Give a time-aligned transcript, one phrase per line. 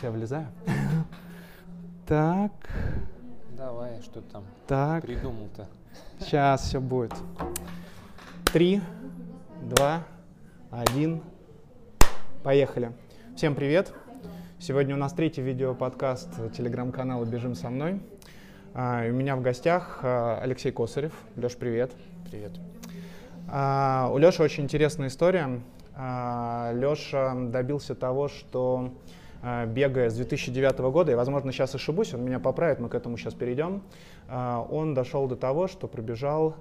[0.00, 0.46] Сейчас я влезаю.
[2.06, 2.52] Так,
[3.54, 5.02] Давай, что там так.
[5.02, 5.66] придумал-то?
[6.18, 7.12] Сейчас все будет.
[8.50, 8.80] Три,
[9.62, 10.04] два,
[10.70, 11.20] один.
[12.42, 12.92] Поехали.
[13.36, 13.92] Всем привет.
[14.58, 18.00] Сегодня у нас третий видеоподкаст телеграм-канала «Бежим со мной».
[18.72, 21.12] А, у меня в гостях а, Алексей Косарев.
[21.36, 21.92] Леш, привет.
[22.30, 22.52] Привет.
[23.48, 25.60] А, У Леши очень интересная история.
[25.94, 28.94] А, Леша добился того, что
[29.42, 33.34] бегая с 2009 года, и, возможно, сейчас ошибусь, он меня поправит, мы к этому сейчас
[33.34, 33.82] перейдем,
[34.28, 36.56] а, он дошел до того, что пробежал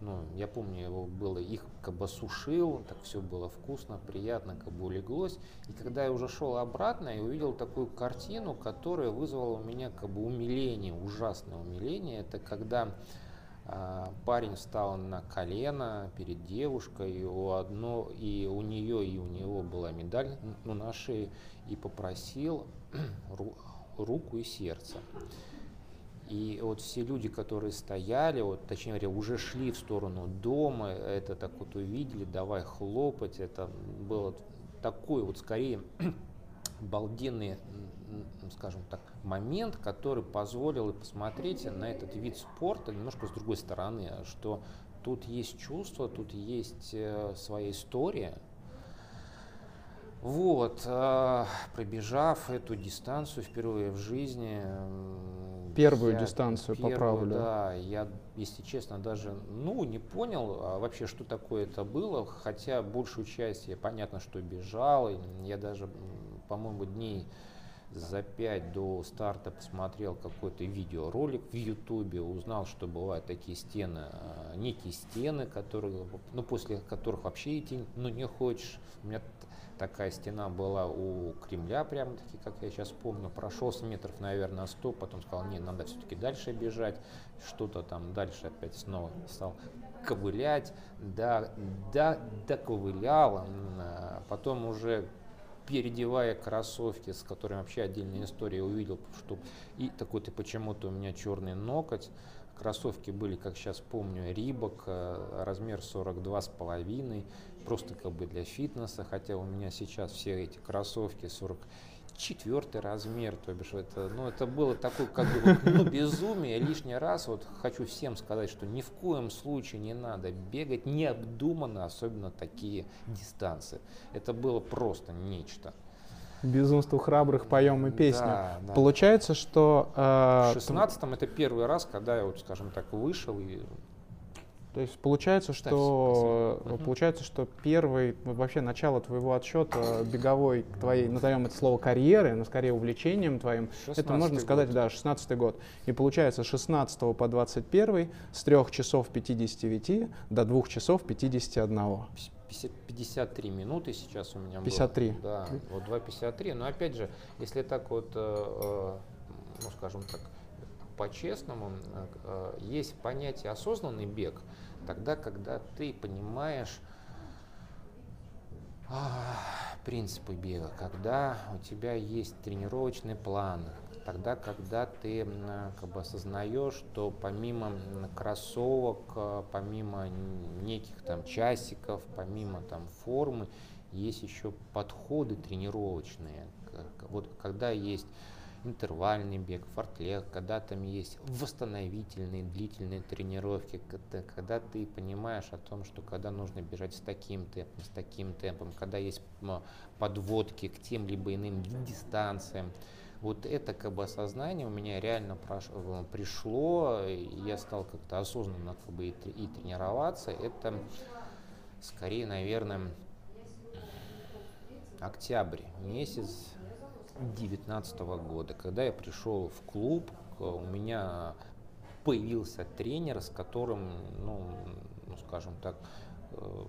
[0.00, 4.72] ну, я помню, его было, их как бы сушил, так все было вкусно, приятно, как
[4.72, 5.38] бы улеглось.
[5.68, 10.08] И когда я уже шел обратно, я увидел такую картину, которая вызвала у меня как
[10.08, 12.20] бы умиление, ужасное умиление.
[12.20, 12.94] Это когда
[14.24, 19.62] парень встал на колено перед девушкой, и у, одно, и у нее, и у него
[19.62, 21.28] была медаль ну, на шее,
[21.68, 22.66] и попросил
[23.98, 24.98] руку и сердце.
[26.28, 31.34] И вот все люди, которые стояли, вот, точнее говоря, уже шли в сторону дома, это
[31.34, 34.34] так вот увидели, давай хлопать, это было
[34.82, 35.80] такой вот скорее
[36.80, 37.56] обалденный,
[38.52, 44.62] скажем так, момент, который позволил посмотреть на этот вид спорта немножко с другой стороны, что
[45.02, 48.38] тут есть чувство, тут есть э, своя история.
[50.20, 51.44] Вот, э,
[51.74, 54.60] пробежав эту дистанцию впервые в жизни.
[55.76, 57.30] Первую я, дистанцию первую, поправлю.
[57.30, 62.82] Да, я, если честно, даже, ну, не понял а вообще, что такое это было, хотя
[62.82, 65.10] большую часть я понятно, что бежал,
[65.44, 65.88] я даже,
[66.48, 67.28] по-моему, дней
[67.92, 74.54] за пять до старта посмотрел какой-то видеоролик в Ютубе, узнал, что бывают такие стены, а,
[74.56, 78.78] некие стены, которые, ну, после которых вообще идти ну, не хочешь.
[79.02, 79.22] У меня
[79.78, 84.92] такая стена была у Кремля, прямо таки, как я сейчас помню, прошелся метров, наверное, 100,
[84.92, 87.00] потом сказал, нет, надо все-таки дальше бежать,
[87.46, 89.54] что-то там дальше опять снова стал
[90.04, 91.50] ковылять, да,
[91.92, 93.46] да, доковылял,
[93.78, 95.08] а потом уже
[95.68, 99.38] переодевая кроссовки, с которыми вообще отдельная история, увидел, что
[99.76, 102.10] и такой-то почему-то у меня черный ноготь.
[102.56, 107.24] Кроссовки были, как сейчас помню, Рибок, э, размер 42 с половиной,
[107.64, 111.58] просто как бы для фитнеса, хотя у меня сейчас все эти кроссовки 40
[112.18, 116.58] четвертый размер, то бишь это, ну, это было такое как бы ну, безумие.
[116.58, 121.84] Лишний раз вот хочу всем сказать, что ни в коем случае не надо бегать необдуманно,
[121.84, 123.80] особенно такие дистанции.
[124.12, 125.72] Это было просто нечто.
[126.42, 128.26] Безумству храбрых поем и песню.
[128.26, 128.72] Да, да.
[128.74, 129.92] Получается, что...
[129.96, 133.62] Э, в шестнадцатом это первый раз, когда я вот, скажем так, вышел и
[134.78, 136.84] то есть получается, что Спасибо.
[136.84, 142.72] получается, что первый вообще начало твоего отсчета беговой твоей, назовем это слово карьеры, но скорее
[142.72, 144.74] увлечением твоим, это можно сказать, год.
[144.76, 145.60] да, 16 год.
[145.86, 152.04] И получается 16 по 21 с 3 часов 59 до 2 часов 51.
[152.86, 155.10] 53 минуты сейчас у меня 53.
[155.10, 155.20] было.
[155.20, 156.54] Да, вот 2.53.
[156.54, 157.10] Но опять же,
[157.40, 158.98] если так вот, э, э,
[159.64, 160.20] ну скажем так,
[160.98, 161.70] по-честному,
[162.24, 164.34] э, есть понятие осознанный бег,
[164.88, 166.80] тогда, когда ты понимаешь
[169.84, 173.66] принципы бега, когда у тебя есть тренировочный план,
[174.06, 175.26] тогда, когда ты
[175.78, 177.72] как бы осознаешь, что помимо
[178.16, 183.46] кроссовок, э, помимо неких там часиков, помимо там формы,
[183.92, 186.46] есть еще подходы тренировочные.
[187.10, 188.06] Вот когда есть
[188.68, 195.84] интервальный бег, фортлег, когда там есть восстановительные длительные тренировки, когда, когда ты понимаешь о том,
[195.84, 199.20] что когда нужно бежать с таким темпом, с таким темпом, когда есть
[199.98, 202.70] подводки к тем либо иным дистанциям.
[203.20, 208.94] Вот это как бы осознание у меня реально прошло, пришло, я стал как-то осознанно как
[208.94, 210.30] бы и, и тренироваться.
[210.30, 210.78] Это
[211.80, 212.92] скорее, наверное,
[215.00, 216.54] октябрь месяц
[217.18, 221.34] 2019 года, когда я пришел в клуб, у меня
[222.04, 223.90] появился тренер, с которым,
[224.24, 224.40] ну,
[225.06, 225.76] ну скажем так,
[226.32, 226.64] э,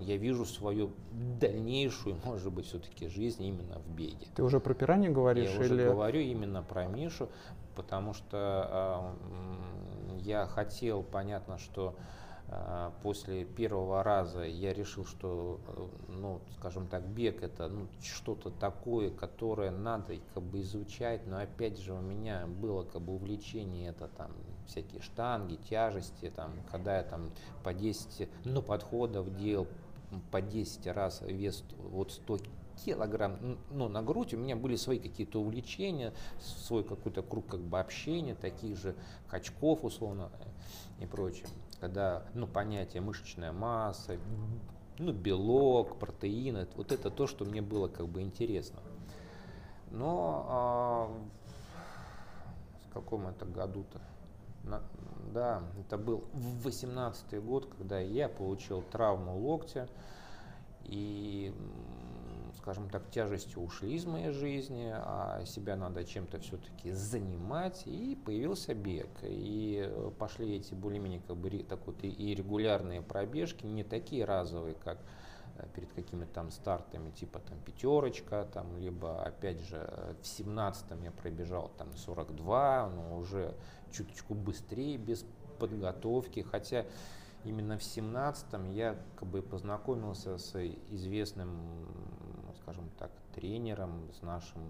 [0.00, 4.26] я вижу свою дальнейшую, может быть, все-таки жизнь именно в беге.
[4.34, 5.50] Ты уже про пираньи говоришь?
[5.50, 5.74] Я или...
[5.74, 7.28] уже говорю именно про Мишу,
[7.76, 9.14] потому что
[10.18, 12.19] э, я хотел, понятно, что а,
[13.02, 19.10] после первого раза я решил, что, э, ну, скажем так, бег это ну, что-то такое,
[19.10, 24.08] которое надо как бы изучать, но опять же у меня было как бы увлечение это
[24.08, 24.32] там
[24.66, 27.30] всякие штанги, тяжести, там, когда я там
[27.62, 29.68] по 10 ну, подходов делал,
[30.30, 32.38] по 10 раз вес вот 100
[32.84, 37.78] килограмм ну, на грудь, у меня были свои какие-то увлечения, свой какой-то круг как бы
[37.78, 38.96] общения, таких же
[39.28, 40.30] качков условно
[41.00, 41.46] и прочее.
[41.80, 44.18] Когда, ну, понятие мышечная масса,
[44.98, 48.80] ну, белок, протеины, вот это то, что мне было как бы интересно.
[49.90, 51.10] Но а,
[52.88, 54.00] в каком это году-то?
[54.64, 54.82] На,
[55.32, 59.88] да, это был 18 год, когда я получил травму локтя
[60.84, 61.54] и
[62.70, 68.74] скажем так, тяжестью ушли из моей жизни, а себя надо чем-то все-таки занимать, и появился
[68.74, 69.08] бег.
[69.22, 74.76] И э, пошли эти более-менее как бы так вот и регулярные пробежки, не такие разовые,
[74.76, 74.98] как
[75.56, 81.10] э, перед какими-то там стартами, типа там пятерочка, там, либо опять же в семнадцатом я
[81.10, 83.56] пробежал там 42, но уже
[83.90, 85.24] чуточку быстрее, без
[85.58, 86.86] подготовки, хотя
[87.44, 90.54] именно в семнадцатом я как бы познакомился с
[90.90, 91.58] известным
[92.70, 94.62] скажем так, тренером, с нашим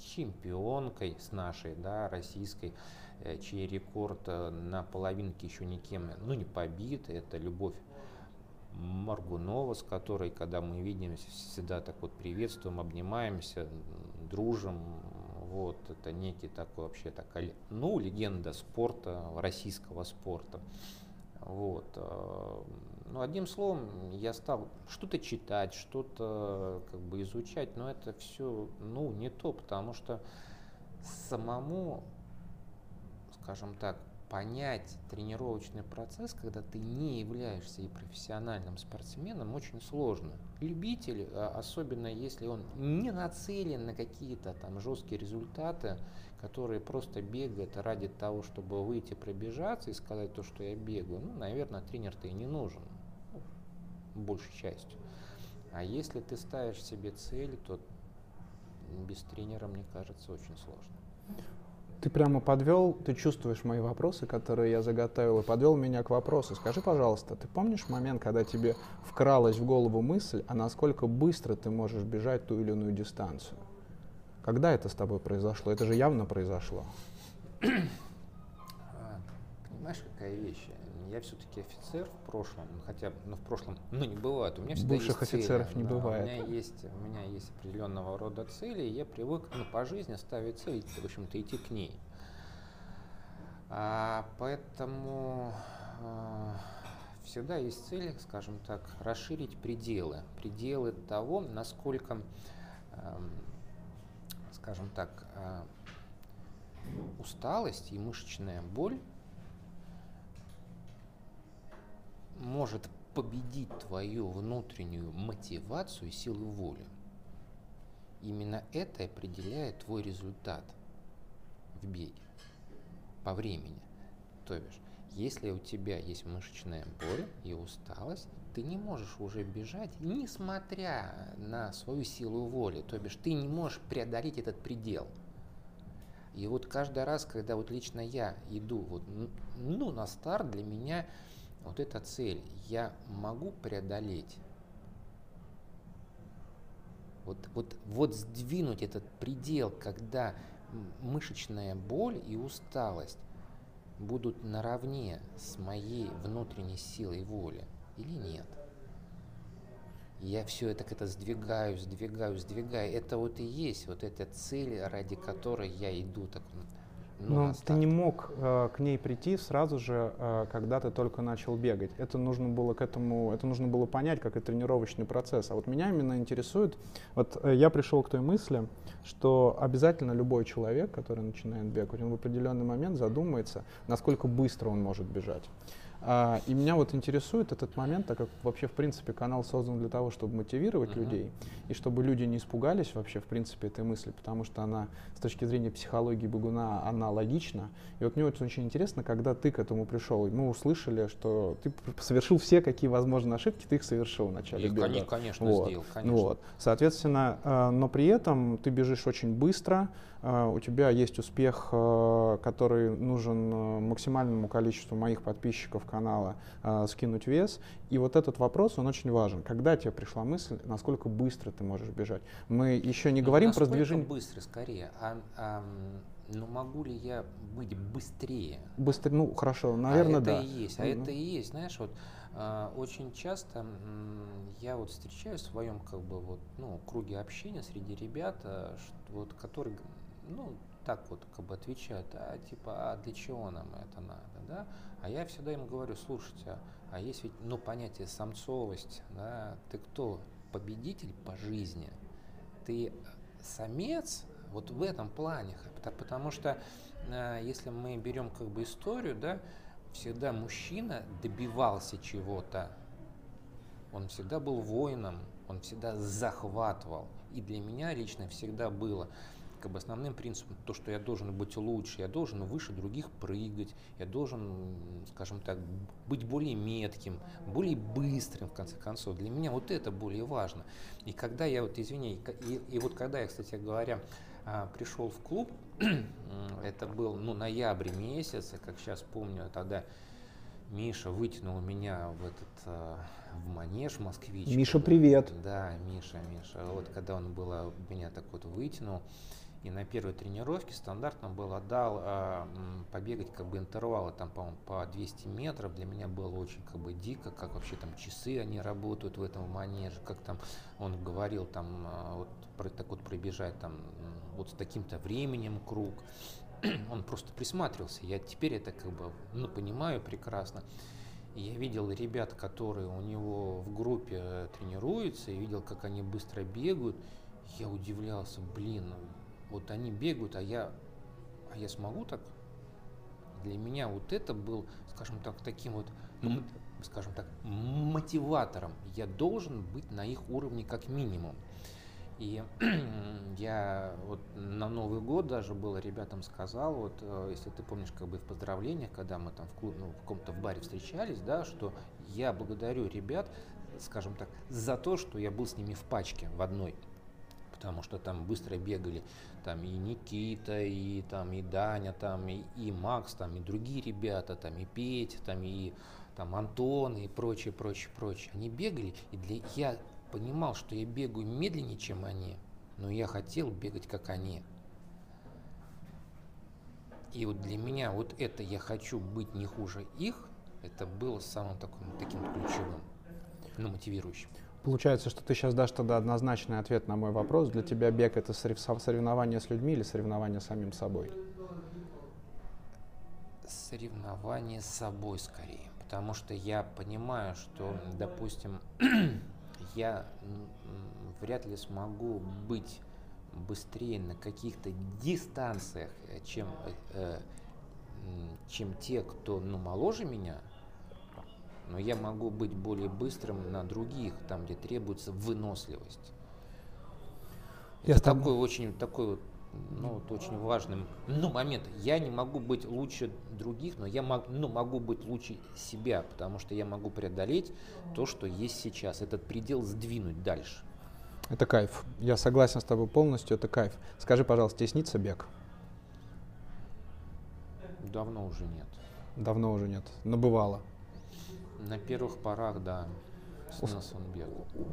[0.00, 2.72] чемпионкой, с нашей, да, российской,
[3.20, 7.74] э, чей рекорд э, на половинке еще никем, ну, не побит, это Любовь
[8.72, 13.68] Маргунова, с которой, когда мы видимся, всегда так вот приветствуем, обнимаемся,
[14.30, 14.80] дружим,
[15.50, 20.60] вот, это некий такой вообще такая, ну, легенда спорта, российского спорта.
[21.40, 21.86] Вот.
[23.12, 29.12] Ну, одним словом, я стал что-то читать, что-то как бы изучать, но это все, ну,
[29.12, 30.20] не то, потому что
[31.02, 32.02] самому,
[33.40, 33.96] скажем так,
[34.28, 40.32] понять тренировочный процесс, когда ты не являешься и профессиональным спортсменом, очень сложно.
[40.60, 45.96] Любитель, а, особенно если он не нацелен на какие-то там жесткие результаты,
[46.40, 51.32] которые просто бегают ради того, чтобы выйти пробежаться и сказать то, что я бегаю, ну,
[51.34, 52.82] наверное, тренер-то и не нужен
[54.18, 54.98] большей частью.
[55.72, 57.78] А если ты ставишь себе цели, то
[59.06, 60.96] без тренера, мне кажется, очень сложно.
[62.00, 66.54] Ты прямо подвел, ты чувствуешь мои вопросы, которые я заготовил, и подвел меня к вопросу.
[66.54, 71.70] Скажи, пожалуйста, ты помнишь момент, когда тебе вкралась в голову мысль, а насколько быстро ты
[71.70, 73.58] можешь бежать ту или иную дистанцию?
[74.42, 75.72] Когда это с тобой произошло?
[75.72, 76.84] Это же явно произошло.
[79.86, 80.68] Понимаешь, какая вещь?
[81.12, 84.96] я все-таки офицер в прошлом, хотя ну, в прошлом, ну не бывает, у меня всегда
[84.96, 86.24] Бывших есть офицеров цели, не да, бывает.
[86.24, 90.16] У меня есть, у меня есть определенного рода цели, и я привык ну, по жизни
[90.16, 91.92] ставить цель, в общем-то идти к ней.
[93.70, 95.52] А, поэтому
[96.02, 96.56] а,
[97.22, 102.20] всегда есть цель, скажем так, расширить пределы, пределы того, насколько,
[102.90, 103.22] а,
[104.50, 105.64] скажем так, а,
[107.20, 108.98] усталость и мышечная боль
[112.40, 116.86] может победить твою внутреннюю мотивацию и силу воли.
[118.22, 120.64] Именно это определяет твой результат
[121.80, 122.12] в беге
[123.24, 123.80] по времени.
[124.46, 124.80] То бишь,
[125.14, 131.72] если у тебя есть мышечная боль и усталость, ты не можешь уже бежать, несмотря на
[131.72, 132.82] свою силу воли.
[132.82, 135.08] То бишь, ты не можешь преодолеть этот предел.
[136.34, 139.02] И вот каждый раз, когда вот лично я иду вот,
[139.56, 141.06] ну, на старт, для меня
[141.66, 144.38] вот эта цель я могу преодолеть.
[147.24, 150.34] Вот, вот, вот сдвинуть этот предел, когда
[151.02, 153.18] мышечная боль и усталость
[153.98, 157.64] будут наравне с моей внутренней силой воли
[157.96, 158.46] или нет.
[160.20, 162.92] Я все это как-то сдвигаю, сдвигаю, сдвигаю.
[162.92, 166.42] Это вот и есть вот эта цель, ради которой я иду так
[167.18, 171.22] ну, Но ты не мог э, к ней прийти сразу же, э, когда ты только
[171.22, 171.90] начал бегать.
[171.98, 175.50] Это нужно было к этому, это нужно было понять, как и тренировочный процесс.
[175.50, 176.76] А вот меня именно интересует,
[177.14, 178.66] вот э, я пришел к той мысли,
[179.04, 184.82] что обязательно любой человек, который начинает бегать, он в определенный момент задумается, насколько быстро он
[184.82, 185.44] может бежать.
[186.08, 189.88] А, и меня вот интересует этот момент, так как вообще, в принципе, канал создан для
[189.88, 191.00] того, чтобы мотивировать uh-huh.
[191.00, 191.32] людей,
[191.68, 194.86] и чтобы люди не испугались вообще, в принципе, этой мысли, потому что она
[195.16, 197.70] с точки зрения психологии бегуна, она логична.
[197.98, 201.72] И вот мне вот очень интересно, когда ты к этому пришел, мы услышали, что ты
[201.98, 205.04] совершил все, какие возможны ошибки, ты их совершил в начале и, бега.
[205.06, 205.68] Конечно, вот.
[205.68, 206.16] сделал, конечно.
[206.16, 206.40] Вот.
[206.56, 209.88] Соответственно, э, но при этом ты бежишь очень быстро,
[210.22, 216.36] у тебя есть успех, э, который нужен максимальному количеству моих подписчиков канала
[216.88, 217.60] скинуть вес.
[217.90, 219.42] И вот этот вопрос, он очень важен.
[219.42, 222.22] Когда тебе пришла мысль, насколько быстро ты можешь бежать?
[222.48, 224.04] Мы еще не говорим ну, про движение.
[224.04, 225.62] быстро, скорее, а, а
[226.28, 228.58] но могу ли я быть быстрее?
[228.76, 230.40] Быстрее, ну хорошо, наверное, а это да.
[230.40, 231.90] и есть, а Ну, это и есть, знаешь, вот
[232.34, 233.64] а, очень часто
[234.60, 238.76] я вот встречаю в своем как бы вот ну круге общения среди ребят, а,
[239.10, 239.78] вот которые
[240.28, 244.66] ну так вот как бы отвечают, а типа а для чего нам это надо, да?
[245.02, 246.58] А я всегда им говорю, слушайте, а,
[246.92, 249.56] а есть ведь ну понятие самцовость, да?
[249.70, 250.20] Ты кто?
[250.52, 251.90] Победитель по жизни?
[252.64, 252.92] Ты
[253.40, 255.56] самец вот в этом плане,
[255.98, 256.58] потому что
[257.08, 259.40] э, если мы берем как бы историю, да,
[259.92, 262.70] всегда мужчина добивался чего-то,
[263.92, 265.18] он всегда был воином,
[265.48, 267.06] он всегда захватывал.
[267.32, 269.08] И для меня лично всегда было
[269.60, 273.74] как бы основным принципом то, что я должен быть лучше, я должен выше других прыгать,
[273.98, 274.76] я должен,
[275.14, 275.58] скажем так,
[276.06, 279.16] быть более метким, более быстрым, в конце концов.
[279.16, 280.64] Для меня вот это более важно.
[281.04, 284.00] И когда я вот, извини, и, и- вот когда я, кстати говоря,
[284.44, 285.50] а, пришел в клуб,
[286.64, 289.84] это был, ну, ноябрь месяц, и как сейчас помню, тогда
[290.70, 292.98] Миша вытянул меня в этот а,
[293.34, 294.48] в манеж москвич.
[294.48, 295.32] Миша, привет.
[295.44, 296.64] Да, Миша, Миша.
[296.64, 299.02] Вот когда он было меня так вот вытянул,
[299.66, 302.48] и на первой тренировке стандартно было дал а,
[302.92, 305.74] побегать как бы интервалы там, по-моему, по 200 метров.
[305.74, 309.50] Для меня было очень как бы дико, как вообще там часы они работают в этом
[309.50, 310.38] манеже, как там
[310.78, 313.76] он говорил там а, вот про, так вот пробежать там
[314.36, 315.94] вот с таким-то временем круг.
[316.90, 318.06] Он просто присматривался.
[318.06, 320.62] Я теперь это как бы ну, понимаю прекрасно.
[321.34, 326.44] Я видел ребят, которые у него в группе э, тренируются, и видел, как они быстро
[326.44, 326.96] бегают.
[327.58, 328.84] Я удивлялся, блин,
[329.50, 330.72] вот они бегают, а я,
[331.52, 332.20] а я смогу так?
[333.42, 335.86] Для меня вот это был, скажем так, таким вот,
[336.22, 336.42] ну,
[336.82, 338.72] скажем так, мотиватором.
[338.96, 341.34] Я должен быть на их уровне как минимум.
[342.18, 342.42] И
[343.36, 348.08] я вот на Новый год даже было ребятам сказал, вот э, если ты помнишь, как
[348.08, 351.44] бы в поздравлениях, когда мы там в клуб, ну, в каком-то в баре встречались, да,
[351.44, 351.74] что
[352.08, 353.28] я благодарю ребят,
[353.78, 356.74] скажем так, за то, что я был с ними в пачке в одной.
[357.56, 359.02] Потому что там быстро бегали
[359.44, 364.36] там и Никита, и там и Даня, там и, и Макс, там и другие ребята,
[364.36, 365.72] там и Петя, там и
[366.16, 368.30] там Антон и прочее, прочее, прочее.
[368.34, 369.78] Они бегали, и для я
[370.12, 372.36] понимал, что я бегаю медленнее, чем они,
[372.78, 374.42] но я хотел бегать, как они.
[377.12, 380.28] И вот для меня вот это я хочу быть не хуже их,
[380.62, 382.80] это было самым таким, таким ключевым,
[383.56, 384.28] ну, мотивирующим.
[384.66, 387.50] Получается, что ты сейчас дашь тогда однозначный ответ на мой вопрос.
[387.50, 391.08] Для тебя бег это сорев- со- соревнование с людьми или соревнование с самим собой?
[393.46, 395.70] Соревнование с собой скорее.
[395.78, 398.58] Потому что я понимаю, что, допустим,
[399.76, 400.04] я
[401.20, 402.80] вряд ли смогу быть
[403.46, 407.20] быстрее на каких-то дистанциях, э, чем, э, э,
[408.48, 410.40] чем те, кто ну, моложе меня,
[411.68, 416.12] но я могу быть более быстрым на других, там, где требуется выносливость.
[417.84, 419.20] Я Это такой очень такой вот,
[419.70, 421.62] ну, вот очень важный ну, момент.
[421.78, 426.38] Я не могу быть лучше других, но я мог, ну, могу быть лучше себя, потому
[426.38, 427.52] что я могу преодолеть
[427.94, 429.02] то, что есть сейчас.
[429.02, 430.62] Этот предел сдвинуть дальше.
[431.28, 431.84] Это кайф.
[432.00, 433.72] Я согласен с тобой полностью, это кайф.
[433.98, 435.26] Скажи, пожалуйста, тебе снится бег?
[437.92, 438.66] Давно уже нет.
[439.16, 440.60] Давно уже нет, но бывало.
[441.60, 442.86] На первых порах, да,
[443.52, 444.28] снился он бег.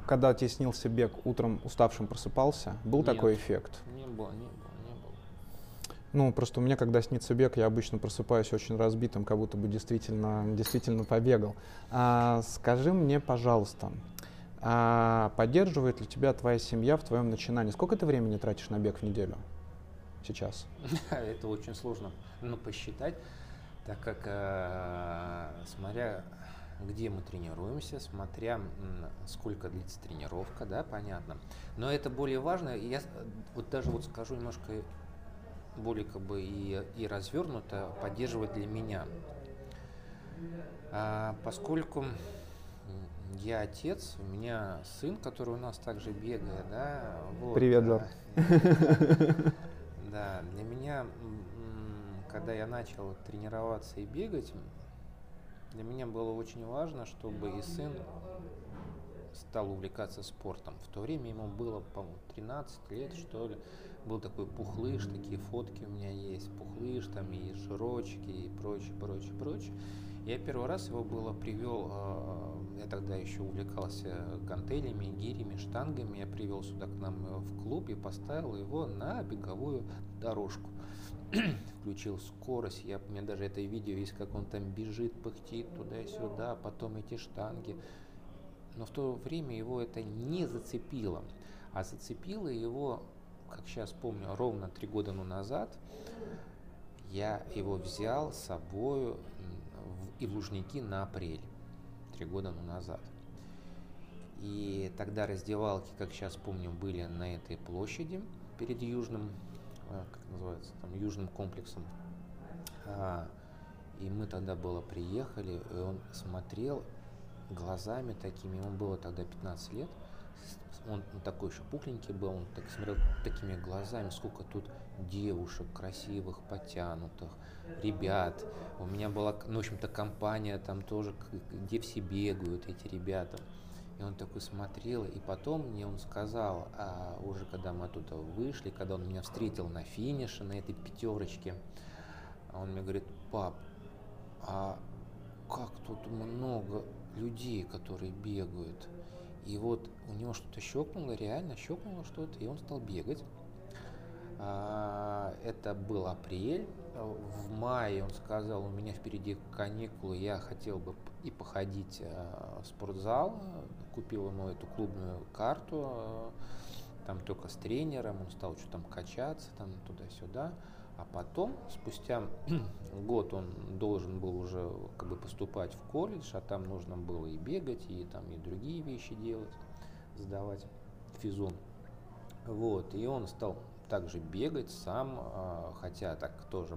[0.06, 3.08] Когда тебе снился бег, утром уставшим просыпался, был Нет.
[3.08, 3.82] такой эффект?
[3.96, 5.12] Не было, не было, не было.
[6.12, 9.68] Ну, просто у меня, когда снится бег, я обычно просыпаюсь очень разбитым, как будто бы
[9.68, 11.56] действительно, действительно побегал.
[11.90, 13.92] А, скажи мне, пожалуйста,
[14.62, 17.72] а поддерживает ли тебя твоя семья в твоем начинании?
[17.72, 19.36] Сколько ты времени тратишь на бег в неделю
[20.26, 20.68] сейчас?
[21.10, 23.16] Это очень сложно ну, посчитать,
[23.86, 26.24] так как э, смотря
[26.88, 28.60] где мы тренируемся, смотря
[29.26, 31.38] сколько длится тренировка, да, понятно.
[31.78, 32.76] Но это более важно.
[32.76, 33.02] Я
[33.56, 34.74] вот даже вот скажу немножко
[35.78, 39.06] более как бы и, и развернуто поддерживать для меня.
[40.92, 42.06] А, поскольку
[43.40, 47.18] я отец, у меня сын, который у нас также бегает, да.
[47.40, 48.04] Вот, Привет, а, Жор.
[50.12, 51.08] Да, для меня,
[52.30, 54.54] когда я начал тренироваться и бегать,
[55.74, 57.94] для меня было очень важно, чтобы и сын
[59.34, 60.76] стал увлекаться спортом.
[60.88, 63.58] В то время ему было, по-моему, 13 лет, что ли.
[64.06, 66.52] Был такой пухлыш, такие фотки у меня есть.
[66.58, 69.74] Пухлыш, там и широчки, и прочее, прочее, прочее.
[70.26, 76.20] Я первый раз его было привел, э, я тогда еще увлекался гантелями, гирями, штангами.
[76.20, 79.84] Я привел сюда к нам э, в клуб и поставил его на беговую
[80.22, 80.70] дорожку.
[81.82, 86.56] включил скорость, я, у меня даже это видео есть, как он там бежит, пыхтит туда-сюда,
[86.56, 87.76] потом эти штанги.
[88.76, 91.24] Но в то время его это не зацепило.
[91.74, 93.04] А зацепило его,
[93.50, 95.76] как сейчас помню, ровно три года назад,
[97.10, 99.18] я его взял с собой в,
[100.20, 101.42] и Лужники на апрель,
[102.16, 103.02] три года назад.
[104.40, 108.22] И тогда раздевалки, как сейчас помню, были на этой площади
[108.58, 109.32] перед Южным,
[109.94, 111.86] э, как называется, там, Южным комплексом.
[112.86, 113.28] А,
[114.00, 116.84] и мы тогда было приехали, и он смотрел
[117.50, 119.90] глазами такими, ему было тогда 15 лет,
[120.90, 124.66] он такой еще пухленький был, он так смотрел такими глазами, сколько тут
[125.10, 127.30] девушек красивых, потянутых,
[127.82, 128.44] ребят.
[128.80, 131.14] У меня была, ну, в общем-то, компания там тоже,
[131.52, 133.38] где все бегают, эти ребята.
[134.06, 138.96] Он такой смотрел, и потом мне он сказал, а уже когда мы оттуда вышли, когда
[138.96, 141.56] он меня встретил на финише, на этой пятерочке,
[142.54, 143.56] он мне говорит, пап,
[144.42, 144.78] а
[145.50, 146.84] как тут много
[147.16, 148.88] людей, которые бегают.
[149.46, 153.24] И вот у него что-то щелкнуло, реально щелкнуло что-то, и он стал бегать.
[154.40, 156.68] А, это был апрель.
[156.96, 162.68] В мае он сказал, у меня впереди каникулы, я хотел бы и походить а, в
[162.68, 163.42] спортзал.
[163.94, 166.32] Купил ему эту клубную карту, а,
[167.06, 170.54] там только с тренером, он стал что-то там качаться, там туда-сюда.
[170.98, 172.24] А потом, спустя
[173.08, 173.48] год, он
[173.80, 178.06] должен был уже как бы поступать в колледж, а там нужно было и бегать, и
[178.06, 179.50] там и другие вещи делать,
[180.18, 180.66] сдавать
[181.20, 181.54] физун.
[182.46, 183.56] Вот, и он стал
[183.94, 186.76] также бегать сам, а, хотя так тоже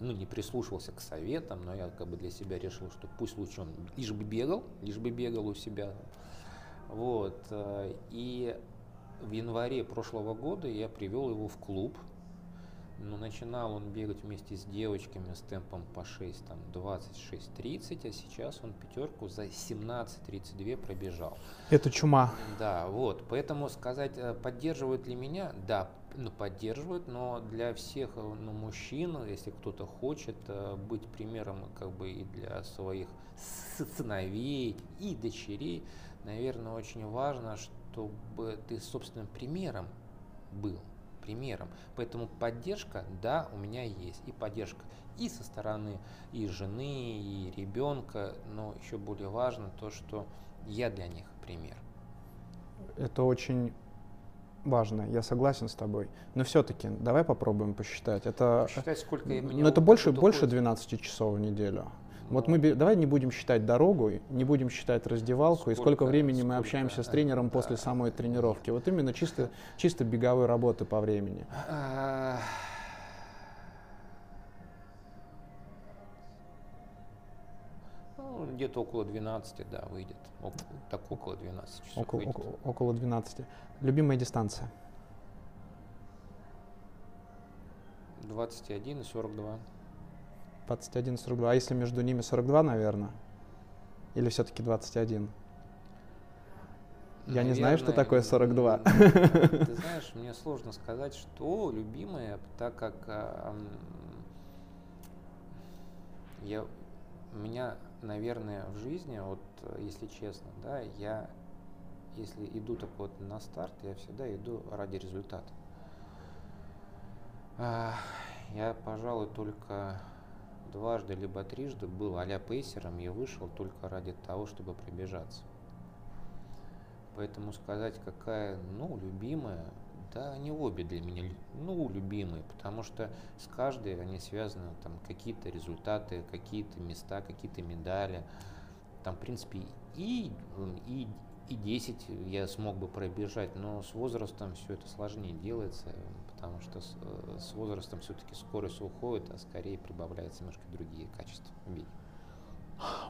[0.00, 3.60] ну, не прислушивался к советам, но я как бы для себя решил, что пусть лучше
[3.60, 5.94] он лишь бы бегал, лишь бы бегал у себя.
[6.88, 7.40] Вот.
[7.50, 8.60] Э, и
[9.22, 11.96] в январе прошлого года я привел его в клуб,
[12.98, 18.60] но начинал он бегать вместе с девочками с темпом по 6, там 26-30, а сейчас
[18.62, 21.38] он пятерку за 17-32 пробежал.
[21.70, 22.32] Это чума.
[22.58, 23.24] Да, вот.
[23.28, 25.52] Поэтому сказать, э, поддерживают ли меня?
[25.66, 31.64] Да, ну, поддерживают, но для всех э, ну, мужчин, если кто-то хочет э, быть примером
[31.78, 33.08] как бы и для своих
[33.96, 35.84] сыновей и дочерей,
[36.24, 39.86] наверное, очень важно, чтобы ты собственным примером
[40.52, 40.78] был
[41.26, 41.68] примером.
[41.96, 44.22] Поэтому поддержка, да, у меня есть.
[44.26, 44.80] И поддержка
[45.18, 45.98] и со стороны
[46.32, 48.34] и жены, и ребенка.
[48.54, 50.26] Но еще более важно то, что
[50.66, 51.76] я для них пример.
[52.96, 53.72] Это очень
[54.64, 56.08] важно, я согласен с тобой.
[56.34, 58.26] Но все-таки давай попробуем посчитать.
[58.26, 61.86] Это, посчитать, сколько я ну, это больше, больше 12 часов в неделю.
[62.30, 66.38] Вот мы давай не будем считать дорогу, не будем считать раздевалку сколько, и сколько времени
[66.38, 67.52] сколько, мы общаемся с тренером да.
[67.52, 68.70] после самой тренировки.
[68.70, 71.46] Вот именно чисто, чисто беговой работы по времени.
[71.68, 72.40] А,
[78.18, 80.16] ну, где-то около 12, да, выйдет.
[80.40, 80.52] Около,
[80.90, 82.36] так около 12 часов около, выйдет.
[82.36, 83.46] Около, около 12.
[83.82, 84.68] Любимая дистанция?
[88.22, 89.58] 21 и 42.
[90.66, 91.50] 21, 42.
[91.50, 93.10] А если между ними 42, наверное?
[94.14, 95.28] Или все-таки 21?
[97.26, 98.78] Я не знаю, что такое 42.
[98.78, 103.52] Ты знаешь, мне сложно сказать, что любимое, так как э,
[106.42, 106.64] я,
[107.32, 109.40] у меня, наверное, в жизни, вот
[109.80, 111.28] если честно, да, я,
[112.16, 115.52] если иду так вот на старт, я всегда иду ради результата.
[117.58, 120.00] Я, пожалуй, только
[120.76, 125.42] дважды либо трижды был а-ля пейсером и вышел только ради того, чтобы пробежаться.
[127.16, 129.64] Поэтому сказать, какая, ну, любимая,
[130.12, 135.48] да, они обе для меня, ну, любимые, потому что с каждой они связаны, там, какие-то
[135.48, 138.22] результаты, какие-то места, какие-то медали.
[139.02, 139.62] Там, в принципе,
[139.94, 140.30] и,
[140.86, 141.08] и,
[141.48, 145.86] и 10 я смог бы пробежать, но с возрастом все это сложнее делается,
[146.34, 151.54] потому что с, э, с возрастом все-таки скорость уходит, а скорее прибавляются немножко другие качества
[151.66, 151.86] бега.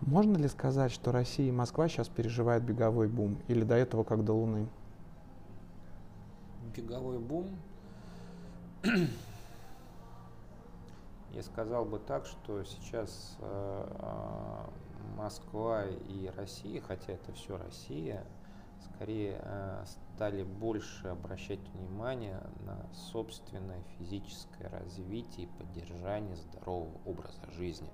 [0.01, 3.39] Можно ли сказать, что Россия и Москва сейчас переживают беговой бум?
[3.49, 4.69] Или до этого как до Луны?
[6.77, 7.49] Беговой бум?
[11.33, 14.86] Я сказал бы так, что сейчас э, э
[15.17, 18.25] Москва и Россия, хотя это все Россия,
[18.95, 27.89] скорее э, стали больше обращать внимание на собственное физическое развитие и поддержание здорового образа жизни.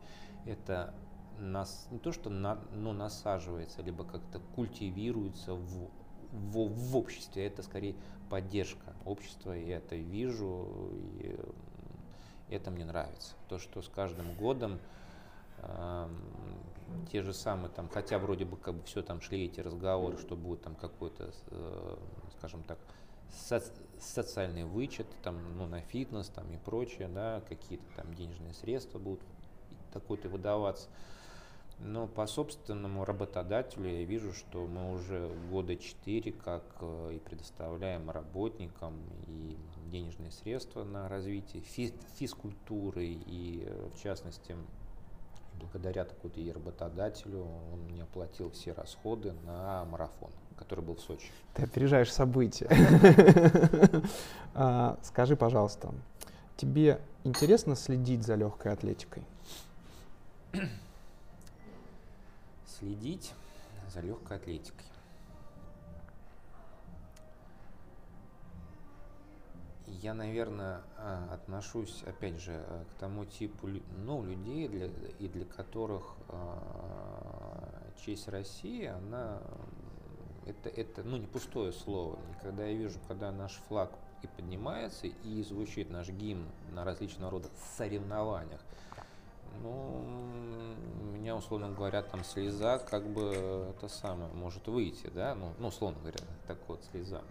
[0.47, 0.95] Это
[1.39, 5.91] нас не то, что на, но насаживается, либо как-то культивируется в,
[6.31, 7.97] в, в обществе, это скорее
[8.31, 11.39] поддержка общества, и это вижу, и
[12.49, 13.35] Это мне нравится.
[13.49, 14.79] То, что с каждым годом
[17.11, 20.37] те же самые там, хотя вроде бы как бы все там шли эти разговоры, что
[20.37, 21.97] будет там какой-то, э,
[22.39, 22.79] скажем так,
[23.31, 28.99] соци социальный вычет там, ну, на фитнес там и прочее, да, какие-то там денежные средства
[28.99, 29.21] будут
[29.93, 30.89] такой-то выдаваться.
[31.79, 38.11] Но по собственному работодателю я вижу, что мы уже года четыре как э, и предоставляем
[38.11, 38.95] работникам
[39.27, 44.57] и денежные средства на развитие физкультуры и э, в частности
[45.63, 51.31] благодаря такой-то и работодателю он мне оплатил все расходы на марафон, который был в Сочи.
[51.55, 52.69] Ты опережаешь события.
[54.55, 55.95] А, скажи, пожалуйста,
[56.59, 59.23] тебе интересно следить за легкой атлетикой?
[62.67, 63.33] Следить
[63.89, 64.85] за легкой атлетикой.
[70.01, 74.87] Я, наверное, а, отношусь, опять же, э, к тому типу ну, людей, для,
[75.19, 79.41] и для которых э, честь России, она
[80.47, 82.19] это, это ну, не пустое слово.
[82.31, 83.91] И когда я вижу, когда наш флаг
[84.23, 88.61] и поднимается, и звучит наш гимн на различного рода соревнованиях,
[89.63, 90.03] ну,
[91.01, 95.69] у меня, условно говоря, там слеза, как бы это самое, может выйти, да, ну, ну
[95.69, 97.23] условно говоря, так вот, слеза.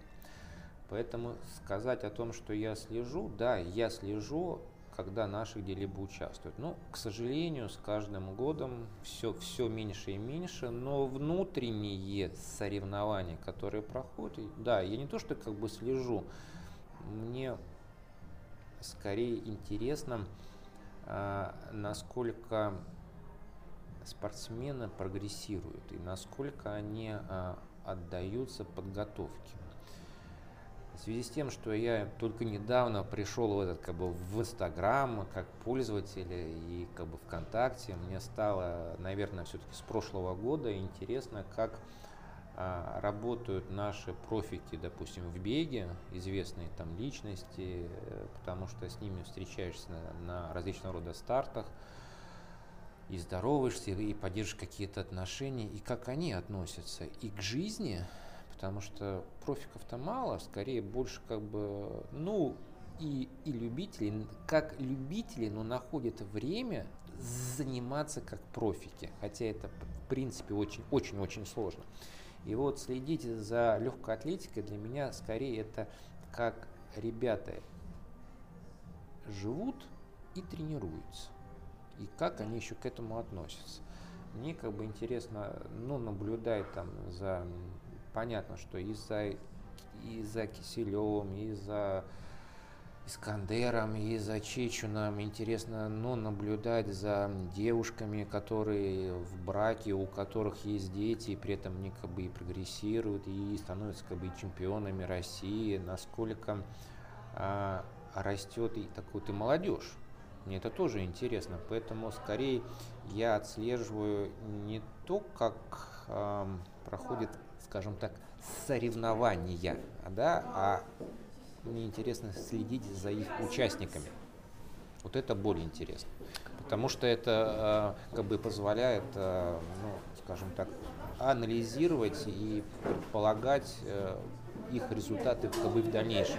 [0.92, 4.60] Поэтому сказать о том, что я слежу, да, я слежу,
[4.94, 6.60] когда наши где-либо участвуют.
[6.60, 13.82] Но, к сожалению, с каждым годом все, все меньше и меньше, но внутренние соревнования, которые
[13.82, 16.26] проходят, да, я не то, что как бы слежу,
[17.10, 17.56] мне
[18.82, 20.26] скорее интересно,
[21.06, 22.74] а, насколько
[24.04, 29.56] спортсмены прогрессируют и насколько они а, отдаются подготовке.
[31.02, 35.26] В связи с тем, что я только недавно пришел в этот как бы в Инстаграм
[35.34, 41.80] как пользователь и как бы ВКонтакте, мне стало, наверное, все-таки с прошлого года интересно, как
[42.56, 47.90] а, работают наши профики, допустим, в беге, известные там личности,
[48.40, 51.66] потому что с ними встречаешься на, на различного рода стартах,
[53.10, 58.06] и здороваешься, и поддерживаешь какие-то отношения, и как они относятся и к жизни,
[58.62, 62.56] потому что профиков-то мало, скорее больше как бы, ну,
[63.00, 66.86] и, и любители, как любители, но находят время
[67.58, 71.84] заниматься как профики, хотя это в принципе очень-очень-очень сложно.
[72.46, 75.90] И вот следить за легкой атлетикой для меня скорее это
[76.32, 77.56] как ребята
[79.28, 79.88] живут
[80.36, 81.30] и тренируются,
[81.98, 83.82] и как они еще к этому относятся.
[84.36, 87.44] Мне как бы интересно, ну, наблюдать там за
[88.14, 89.30] понятно, что и за,
[90.04, 92.04] и за Киселевым, и за
[93.08, 100.94] Искандером, и за Чечуном интересно ну, наблюдать за девушками, которые в браке, у которых есть
[100.94, 105.04] дети, и при этом они как бы и прогрессируют, и становятся как бы и чемпионами
[105.04, 106.64] России, насколько
[107.34, 109.94] а, растет и такую ты молодежь.
[110.46, 112.62] Мне это тоже интересно, поэтому скорее
[113.14, 114.32] я отслеживаю
[114.66, 115.56] не то, как
[116.08, 116.46] э,
[116.86, 117.30] проходит
[117.64, 118.12] скажем так,
[118.68, 119.78] соревнования,
[120.10, 120.82] да, а
[121.64, 124.06] мне интересно следить за их участниками.
[125.04, 126.10] Вот это более интересно.
[126.64, 129.90] Потому что это э, как бы позволяет, э, ну,
[130.24, 130.70] скажем так,
[131.20, 134.16] анализировать и предполагать э,
[134.72, 136.38] их результаты как бы в дальнейшем.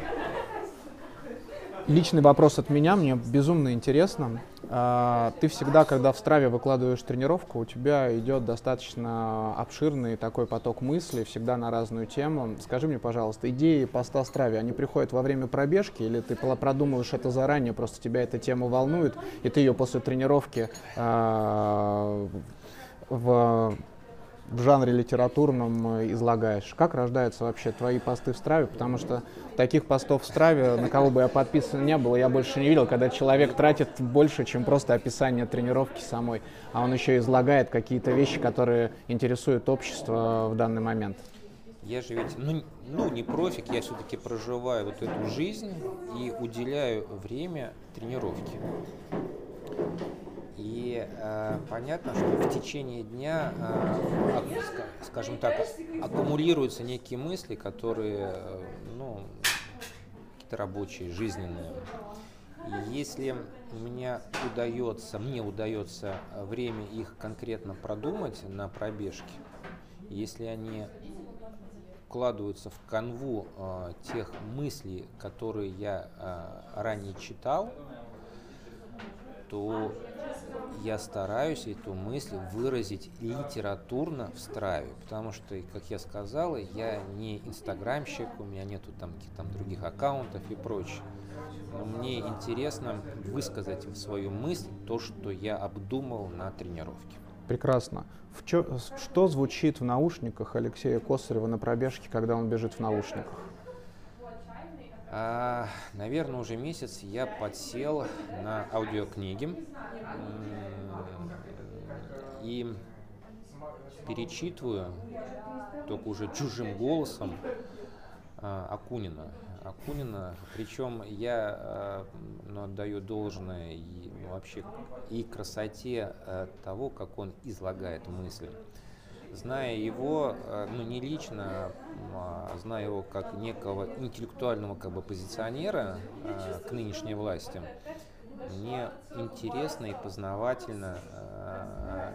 [1.86, 4.40] Личный вопрос от меня, мне безумно интересно.
[4.74, 10.80] А, ты всегда, когда в Страве выкладываешь тренировку, у тебя идет достаточно обширный такой поток
[10.80, 12.56] мыслей, всегда на разную тему.
[12.58, 17.30] Скажи мне, пожалуйста, идеи поста Страве, они приходят во время пробежки или ты продумываешь это
[17.30, 22.26] заранее, просто тебя эта тема волнует, и ты ее после тренировки а,
[23.10, 23.76] в
[24.52, 26.74] в жанре литературном э, излагаешь.
[26.76, 28.66] Как рождаются вообще твои посты в Страве?
[28.66, 29.22] Потому что
[29.56, 32.86] таких постов в Страве, на кого бы я подписан не был, я больше не видел,
[32.86, 38.38] когда человек тратит больше, чем просто описание тренировки самой, а он еще излагает какие-то вещи,
[38.38, 41.16] которые интересуют общество в данный момент.
[41.82, 45.74] Я же ведь, ну, ну не профик, я все-таки проживаю вот эту жизнь
[46.16, 48.60] и уделяю время тренировке.
[50.62, 54.62] И э, понятно, что в течение дня, э,
[55.02, 55.54] скажем так,
[56.00, 58.64] аккумулируются некие мысли, которые, э,
[58.96, 59.22] ну,
[60.36, 61.72] какие-то рабочие, жизненные.
[62.68, 63.34] И если
[63.72, 64.20] мне
[64.52, 69.34] удается, мне удается время их конкретно продумать на пробежке,
[70.10, 70.86] если они
[72.06, 77.72] вкладываются в канву э, тех мыслей, которые я э, ранее читал,
[79.52, 79.92] то
[80.82, 87.38] я стараюсь эту мысль выразить литературно в страве, потому что, как я сказал, я не
[87.40, 91.02] инстаграмщик, у меня нету там каких-то других аккаунтов и прочее.
[91.70, 97.18] Но мне интересно высказать в свою мысль то, что я обдумал на тренировке.
[97.46, 98.06] Прекрасно.
[98.34, 103.38] В чё, что звучит в наушниках Алексея Косарева на пробежке, когда он бежит в наушниках?
[105.14, 108.06] А, наверное, уже месяц я подсел
[108.42, 109.54] на аудиокниги
[112.40, 112.74] и
[114.08, 114.94] перечитываю
[115.86, 117.34] только уже чужим голосом
[118.38, 119.30] а, Акунина.
[119.62, 122.06] Акунина, причем я а,
[122.48, 124.64] ну, отдаю должное и, ну, вообще
[125.10, 126.14] и красоте
[126.64, 128.50] того, как он излагает мысли.
[129.32, 131.72] Зная его, а, ну не лично,
[132.14, 137.62] а зная его как некого интеллектуального как бы позиционера а, к нынешней власти,
[138.50, 142.12] мне интересно и познавательно а,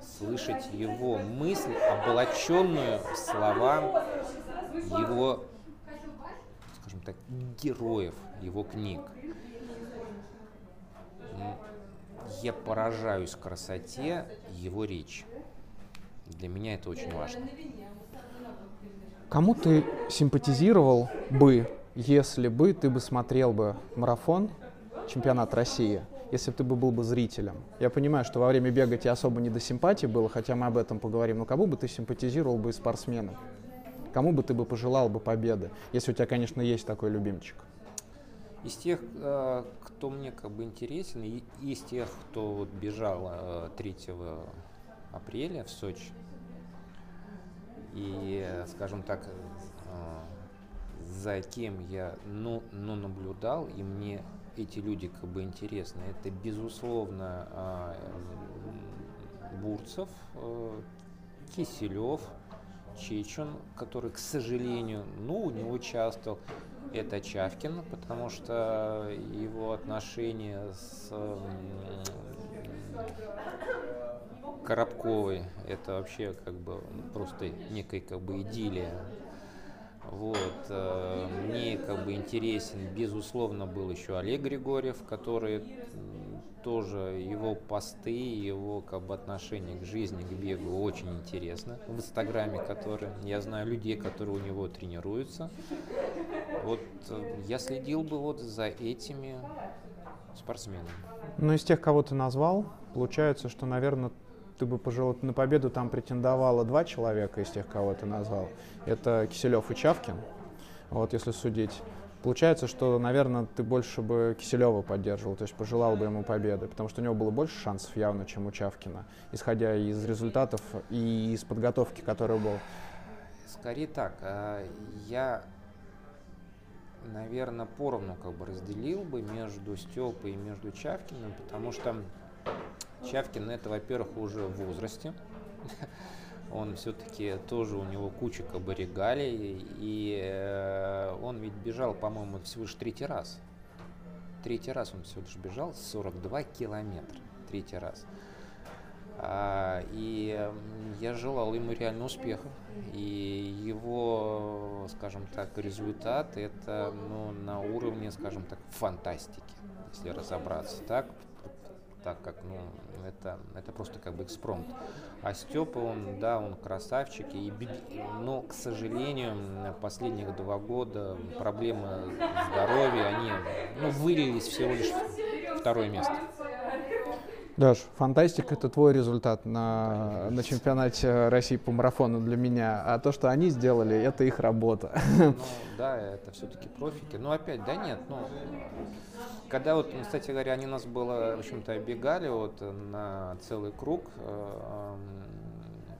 [0.00, 4.02] слышать его мысль, облаченную в слова
[4.72, 5.44] его,
[6.80, 7.16] скажем так,
[7.62, 9.02] героев его книг.
[12.42, 15.26] Я поражаюсь красоте его речи.
[16.38, 17.40] Для меня это очень важно.
[19.28, 24.50] Кому ты симпатизировал бы, если бы ты бы смотрел бы марафон,
[25.08, 27.56] чемпионат России, если бы ты бы был бы зрителем?
[27.78, 30.76] Я понимаю, что во время бега тебе особо не до симпатии было, хотя мы об
[30.76, 33.36] этом поговорим, но кому бы ты симпатизировал бы из спортсменов?
[34.12, 37.56] Кому бы ты бы пожелал бы победы, если у тебя, конечно, есть такой любимчик?
[38.64, 43.96] Из тех, э, кто мне как бы интересен, и из тех, кто вот бежал 3
[44.08, 44.36] э,
[45.12, 46.12] апреля в Сочи,
[47.94, 50.20] и, скажем так, э,
[51.04, 54.22] за кем я ну, ну, наблюдал, и мне
[54.56, 57.96] эти люди как бы интересны, это, безусловно, а,
[59.62, 60.80] Бурцев, э,
[61.54, 62.20] Киселев,
[62.98, 66.38] Чечен, который, к сожалению, ну, не участвовал.
[66.92, 71.12] Это Чавкин, потому что его отношения с
[74.64, 76.80] Коробковой это вообще как бы
[77.12, 78.92] просто некая как бы идиллия.
[80.10, 80.66] Вот.
[80.68, 85.62] Э, мне как бы интересен, безусловно, был еще Олег Григорьев, который
[86.62, 91.78] тоже его посты, его как бы отношение к жизни, к бегу очень интересно.
[91.86, 95.50] В Инстаграме, который, я знаю людей, которые у него тренируются.
[96.64, 99.38] Вот э, я следил бы вот за этими
[100.36, 100.88] спортсменами.
[101.38, 104.10] Ну, из тех, кого ты назвал, получается, что, наверное,
[104.60, 108.50] ты бы пожелал, на победу там претендовало два человека из тех, кого ты назвал.
[108.84, 110.14] Это Киселев и Чавкин,
[110.90, 111.80] вот если судить.
[112.22, 116.90] Получается, что, наверное, ты больше бы Киселева поддерживал, то есть пожелал бы ему победы, потому
[116.90, 121.42] что у него было больше шансов явно, чем у Чавкина, исходя из результатов и из
[121.42, 122.58] подготовки, которая была.
[123.48, 124.12] Скорее так.
[124.20, 124.62] А,
[125.08, 125.42] я,
[127.14, 131.96] наверное, поровну как бы разделил бы между Степой и между Чавкиным, потому что
[133.08, 135.12] Чавкин это, во-первых, уже в возрасте.
[136.52, 138.42] Он все-таки тоже у него куча
[138.76, 143.38] регалий, и э, он ведь бежал, по-моему, всего лишь третий раз.
[144.42, 147.20] Третий раз он всего лишь бежал 42 километра.
[147.48, 148.04] Третий раз.
[149.18, 150.50] А, и
[150.98, 152.48] я желал ему реально успеха.
[152.94, 159.42] И его, скажем так, результат это ну, на уровне, скажем так, фантастики,
[159.92, 160.82] если разобраться.
[160.84, 161.10] Так,
[162.02, 162.58] так как ну,
[163.06, 164.66] это, это просто как бы экспромт.
[165.22, 167.52] А Степа, он, да, он красавчик, и,
[168.20, 172.16] но, к сожалению, последних два года проблемы
[172.52, 173.30] здоровья, они
[173.80, 174.92] ну, вылились всего лишь
[175.58, 176.14] второе место.
[177.60, 183.12] Даш, фантастика– это твой результат на, на чемпионате России по марафону для меня, а то,
[183.12, 184.98] что они сделали, это их работа.
[185.18, 185.34] Ну,
[185.76, 187.16] да, это все-таки профики.
[187.16, 188.16] Но опять, да нет, ну,
[189.50, 194.94] когда вот, кстати говоря, они нас было, в общем-то, оббегали вот на целый круг, э,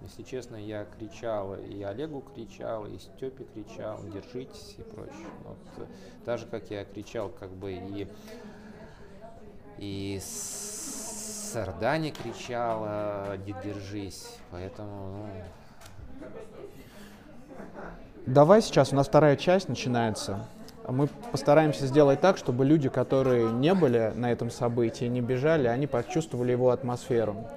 [0.04, 5.28] если честно, я кричал, и Олегу кричал, и Степе кричал, держитесь и прочее.
[5.44, 5.86] Вот,
[6.24, 8.08] даже как я кричал, как бы и,
[9.76, 10.18] и
[11.51, 15.26] Сардане кричала, держись, поэтому, ну...
[18.26, 20.46] Давай сейчас, у нас вторая часть начинается.
[20.86, 25.88] Мы постараемся сделать так, чтобы люди, которые не были на этом событии, не бежали, они
[25.88, 27.48] почувствовали его атмосферу.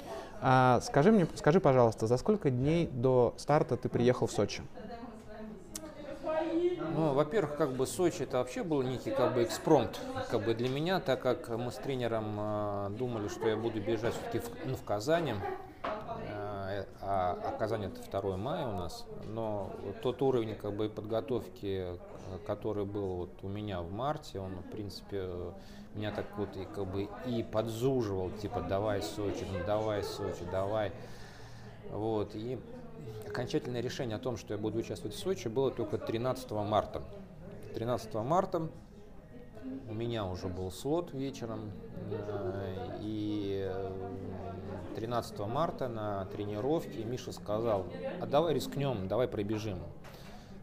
[0.41, 4.63] А, скажи мне, скажи, пожалуйста, за сколько дней до старта ты приехал в Сочи?
[6.95, 10.69] Ну, во-первых, как бы Сочи это вообще был некий как бы экспромт как бы для
[10.69, 14.75] меня, так как мы с тренером э, думали, что я буду бежать все-таки в, ну,
[14.75, 19.71] в Казани, э, а, а Казань это 2 мая у нас, но
[20.03, 21.97] тот уровень как бы подготовки,
[22.45, 25.27] который был вот у меня в марте, он в принципе
[25.95, 30.91] меня так вот и как бы и подзуживал, типа давай Сочи, ну давай Сочи, давай.
[31.89, 32.59] Вот, и
[33.27, 37.01] окончательное решение о том, что я буду участвовать в Сочи, было только 13 марта.
[37.75, 38.69] 13 марта
[39.89, 41.71] у меня уже был слот вечером,
[42.11, 43.71] э, и
[44.95, 47.87] 13 марта на тренировке Миша сказал,
[48.21, 49.79] а давай рискнем, давай пробежим.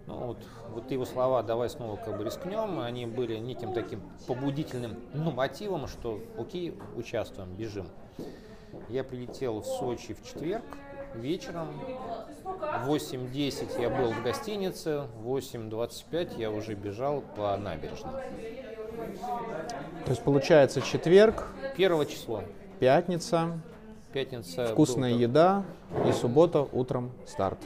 [0.06, 0.38] Ну, вот,
[0.70, 5.86] вот его слова «давай снова как бы рискнем», они были неким таким побудительным ну, мотивом,
[5.86, 7.86] что окей, участвуем, бежим.
[8.88, 10.64] Я прилетел в Сочи в четверг,
[11.14, 11.68] вечером.
[12.84, 18.12] В 8.10 я был в гостинице, в 8.25 я уже бежал по набережной.
[20.04, 21.46] То есть получается четверг,
[21.76, 22.44] Первого числа.
[22.78, 23.60] пятница,
[24.12, 24.66] Пятница.
[24.66, 25.64] вкусная был- еда
[26.08, 27.58] и суббота утром старт.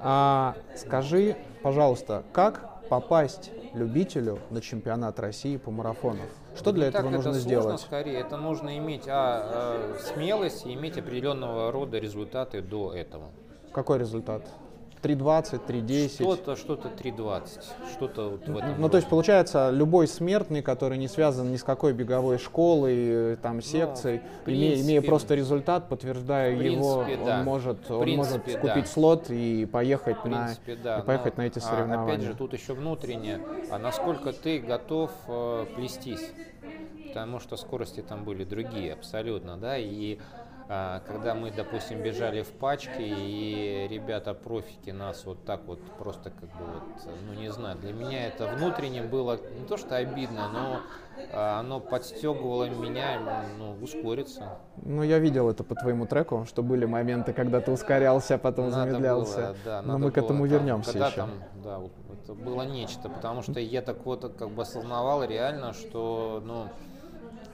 [0.00, 6.20] А, скажи, пожалуйста, как попасть любителю на чемпионат России по марафону?
[6.56, 7.64] Что для Не так этого нужно это сделать?
[7.64, 13.30] Сложно, скорее, это нужно иметь а, э, смелость и иметь определенного рода результаты до этого.
[13.72, 14.46] Какой результат?
[15.04, 16.08] 3.20, 3.10?
[16.14, 17.42] Что-то, что-то 3.20,
[17.92, 18.80] что-то вот в этом.
[18.80, 23.36] Ну, то есть, получается, любой смертный, который не связан ни с какой беговой школой, э,
[23.42, 27.42] там, секцией, в имея, имея принципе- просто результат, подтверждая В его, принципе, он да.
[27.42, 28.90] может, В он может принципе, купить да.
[28.90, 30.98] слот и поехать, принципе, на, да.
[30.98, 32.14] и поехать но, на эти а, соревнования.
[32.14, 33.40] опять же, тут еще внутреннее,
[33.70, 36.30] а насколько ты готов э, плестись.
[37.08, 40.18] Потому что скорости там были другие абсолютно, да, и
[40.66, 46.64] когда мы, допустим, бежали в пачке, и ребята-профики нас вот так вот просто как бы
[46.64, 50.80] вот, ну не знаю, для меня это внутренне было не то что обидно, но
[51.32, 53.20] а, оно подстегивало меня
[53.58, 54.58] ну, ускориться.
[54.76, 58.70] Ну, я видел это по твоему треку, что были моменты, когда ты ускорялся, а потом
[58.70, 59.36] Надо замедлялся.
[59.36, 61.16] было, да, Но мы к было этому там, вернемся когда еще.
[61.16, 61.30] Там,
[61.62, 61.92] да, вот
[62.22, 66.68] это было нечто, потому что я так вот как бы осознавал реально, что ну,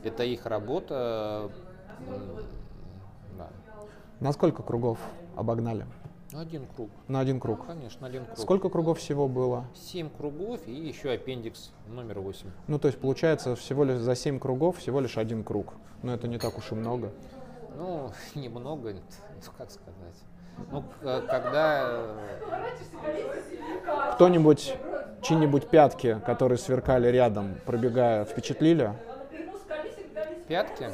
[0.04, 1.50] это их работа.
[4.21, 4.99] На сколько кругов
[5.37, 5.87] обогнали?
[6.33, 6.91] Ну, Один круг.
[7.09, 7.66] На один круг.
[7.66, 8.39] Конечно, один круг.
[8.39, 9.64] Сколько кругов всего было?
[9.75, 12.51] Семь кругов и еще аппендикс номер восемь.
[12.68, 15.73] Ну, то есть, получается, всего лишь за 7 кругов всего лишь один круг.
[16.03, 17.11] Но это не так уж и много.
[17.77, 20.16] Ну, немного, ну, как сказать.
[20.71, 22.18] Ну, к- когда э,
[24.14, 24.75] Кто-нибудь,
[25.23, 28.93] чьи-нибудь пятки, которые сверкали рядом, пробегая, впечатлили?
[30.47, 30.91] пятки, э,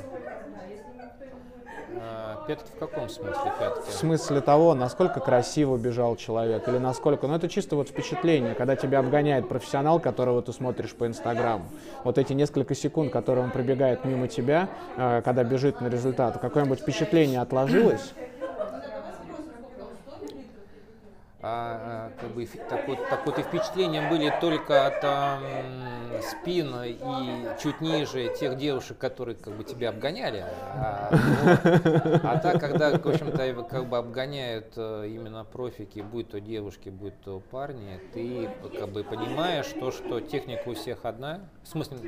[2.46, 3.90] пятки в каком смысле пятки?
[3.90, 7.26] В смысле того, насколько красиво бежал человек, или насколько...
[7.26, 11.66] Ну, это чисто вот впечатление, когда тебя обгоняет профессионал, которого ты смотришь по Инстаграму.
[12.04, 16.80] Вот эти несколько секунд, которые он пробегает мимо тебя, э, когда бежит на результат, какое-нибудь
[16.80, 18.12] впечатление отложилось?
[21.42, 25.42] А, а, как бы так вот, так вот и впечатления были только от ам,
[26.22, 26.96] спин и
[27.62, 30.44] чуть ниже тех девушек, которые как бы тебя обгоняли.
[30.74, 32.20] А, вот.
[32.24, 37.20] А так, когда, в общем-то, как бы обгоняют э, именно профики, будь то девушки, будь
[37.20, 41.40] то парни, ты как бы понимаешь то, что техника у всех одна.
[41.62, 41.98] В смысле,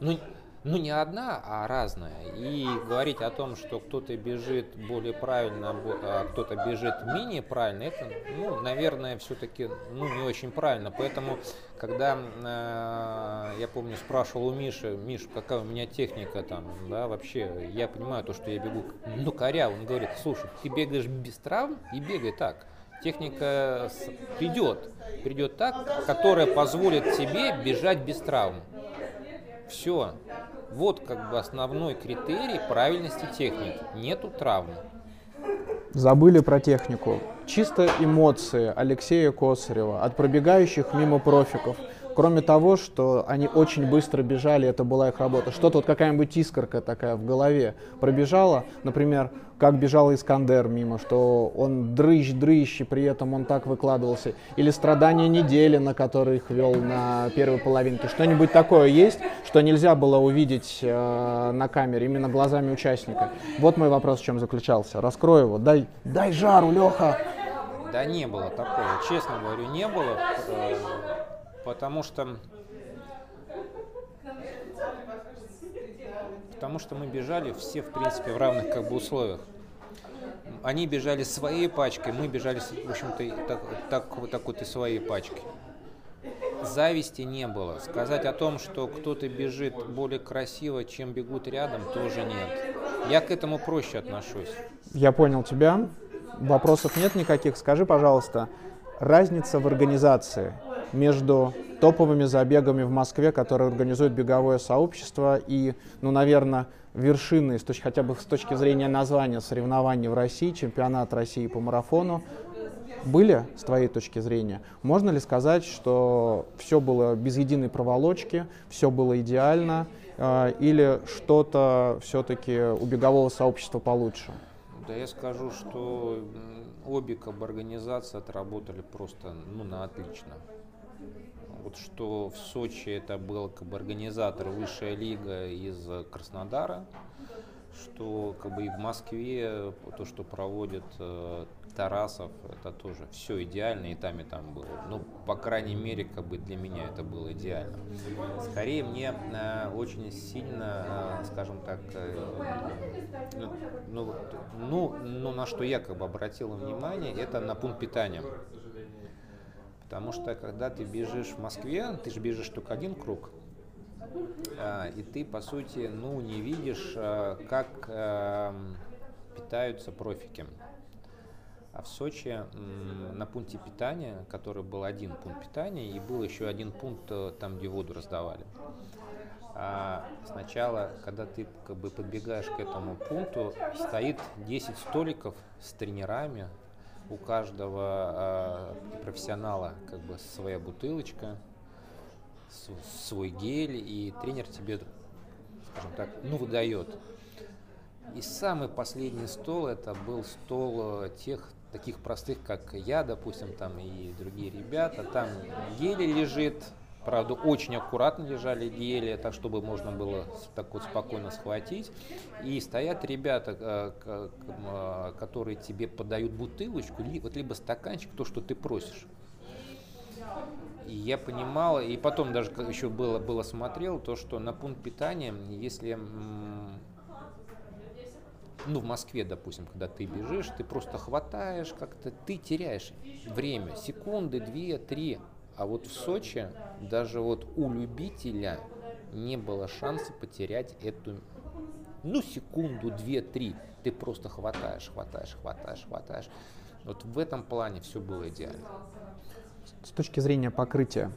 [0.00, 0.18] ну,
[0.62, 2.26] ну не одна, а разная.
[2.26, 7.84] И говорить о том, что кто-то бежит более правильно, бо- а кто-то бежит менее правильно,
[7.84, 10.90] это, ну, наверное, все-таки ну, не очень правильно.
[10.90, 11.40] Поэтому,
[11.76, 12.18] когда
[13.54, 17.88] э, я помню, спрашивал у Миши, Миш, какая у меня техника там, да, вообще, я
[17.88, 22.00] понимаю то, что я бегу, ну, коря, он говорит, слушай, ты бегаешь без травм и
[22.00, 22.66] бегай так.
[23.00, 23.94] Техника
[24.34, 24.90] придет,
[25.22, 28.62] придет так, которая позволит тебе бежать без травм.
[29.70, 30.14] Все.
[30.72, 33.78] Вот как бы основной критерий правильности техники.
[33.94, 34.70] Нету травм.
[35.92, 37.20] Забыли про технику.
[37.46, 41.76] Чисто эмоции Алексея Косарева от пробегающих мимо профиков.
[42.14, 45.52] Кроме того, что они очень быстро бежали, это была их работа.
[45.52, 49.30] Что-то вот какая-нибудь искорка такая в голове пробежала, например,
[49.60, 54.32] как бежал Искандер мимо, что он дрыщ-дрыщ, и при этом он так выкладывался.
[54.56, 58.08] Или страдания недели, на которые их вел на первой половинке.
[58.08, 63.28] Что-нибудь такое есть, что нельзя было увидеть э, на камере, именно глазами участника.
[63.58, 65.02] Вот мой вопрос в чем заключался.
[65.02, 65.58] Раскрой его.
[65.58, 67.18] Дай, дай жару, Леха.
[67.92, 70.16] Да не было такого, честно говорю, не было,
[70.48, 70.74] э,
[71.64, 72.36] потому что
[76.60, 79.40] потому что мы бежали все в принципе в равных как бы условиях.
[80.62, 85.00] Они бежали своей пачкой, мы бежали, в общем-то, так, так, вот так вот и своей
[85.00, 85.40] пачкой.
[86.62, 87.78] зависти не было.
[87.78, 92.76] Сказать о том, что кто-то бежит более красиво, чем бегут рядом, тоже нет.
[93.08, 94.50] Я к этому проще отношусь.
[94.92, 95.88] Я понял тебя.
[96.38, 97.56] Вопросов нет никаких.
[97.56, 98.50] Скажи, пожалуйста,
[98.98, 100.52] разница в организации
[100.92, 107.82] между топовыми забегами в Москве, которые организует беговое сообщество, и, ну, наверное, вершины, с точки,
[107.82, 112.22] хотя бы с точки зрения названия соревнований в России, чемпионат России по марафону,
[113.04, 114.60] были, с твоей точки зрения?
[114.82, 119.86] Можно ли сказать, что все было без единой проволочки, все было идеально,
[120.18, 124.32] э, или что-то все-таки у бегового сообщества получше?
[124.86, 126.18] Да я скажу, что
[126.86, 130.34] обе как организации отработали просто ну, на отлично.
[131.62, 136.86] Вот что в Сочи это был как бы организатор высшая лига из Краснодара,
[137.74, 141.46] что как бы и в Москве то, что проводит э,
[141.80, 144.66] Тарасов, это тоже все идеально, и там, и там было.
[144.88, 147.78] Ну, по крайней мере, как бы для меня это было идеально.
[148.50, 152.18] Скорее, мне э, очень сильно, э, скажем так, э,
[153.36, 153.52] ну,
[153.88, 154.14] ну,
[154.58, 158.22] ну, ну, на что я как бы обратил внимание, это на пункт питания.
[159.90, 163.30] Потому что, когда ты бежишь в Москве, ты же бежишь только один круг,
[164.56, 168.54] э, и ты, по сути, ну, не видишь, э, как э,
[169.34, 170.46] питаются профики.
[171.72, 172.40] А в Сочи
[173.14, 177.58] на пункте питания, который был один пункт питания, и был еще один пункт э, там,
[177.58, 178.46] где воду раздавали.
[179.56, 186.48] А сначала, когда ты как бы подбегаешь к этому пункту, стоит 10 столиков с тренерами,
[187.10, 191.36] у каждого э, профессионала как бы своя бутылочка,
[193.04, 194.80] свой гель, и тренер тебе,
[195.72, 196.88] скажем так, ну выдает.
[198.14, 203.78] И самый последний стол это был стол э, тех таких простых, как я, допустим, там
[203.78, 205.04] и другие ребята.
[205.04, 205.28] Там
[205.78, 206.64] гели лежит,
[207.04, 211.90] правда, очень аккуратно лежали гели, так чтобы можно было так вот спокойно схватить.
[212.44, 218.54] И стоят ребята, э, э, которые тебе подают бутылочку, вот либо стаканчик, то, что ты
[218.54, 219.06] просишь.
[220.86, 225.32] И я понимал, и потом даже еще было, было смотрел, то, что на пункт питания,
[225.50, 225.98] если
[228.66, 232.92] ну, в Москве, допустим, когда ты бежишь, ты просто хватаешь как-то, ты теряешь
[233.26, 235.18] время, секунды, две, три.
[235.60, 236.48] А вот в Сочи
[236.80, 238.60] даже вот у любителя
[239.12, 241.20] не было шанса потерять эту,
[242.02, 243.54] ну, секунду, две, три.
[243.82, 246.30] Ты просто хватаешь, хватаешь, хватаешь, хватаешь.
[246.86, 248.64] Вот в этом плане все было идеально.
[249.84, 251.12] С точки зрения покрытия,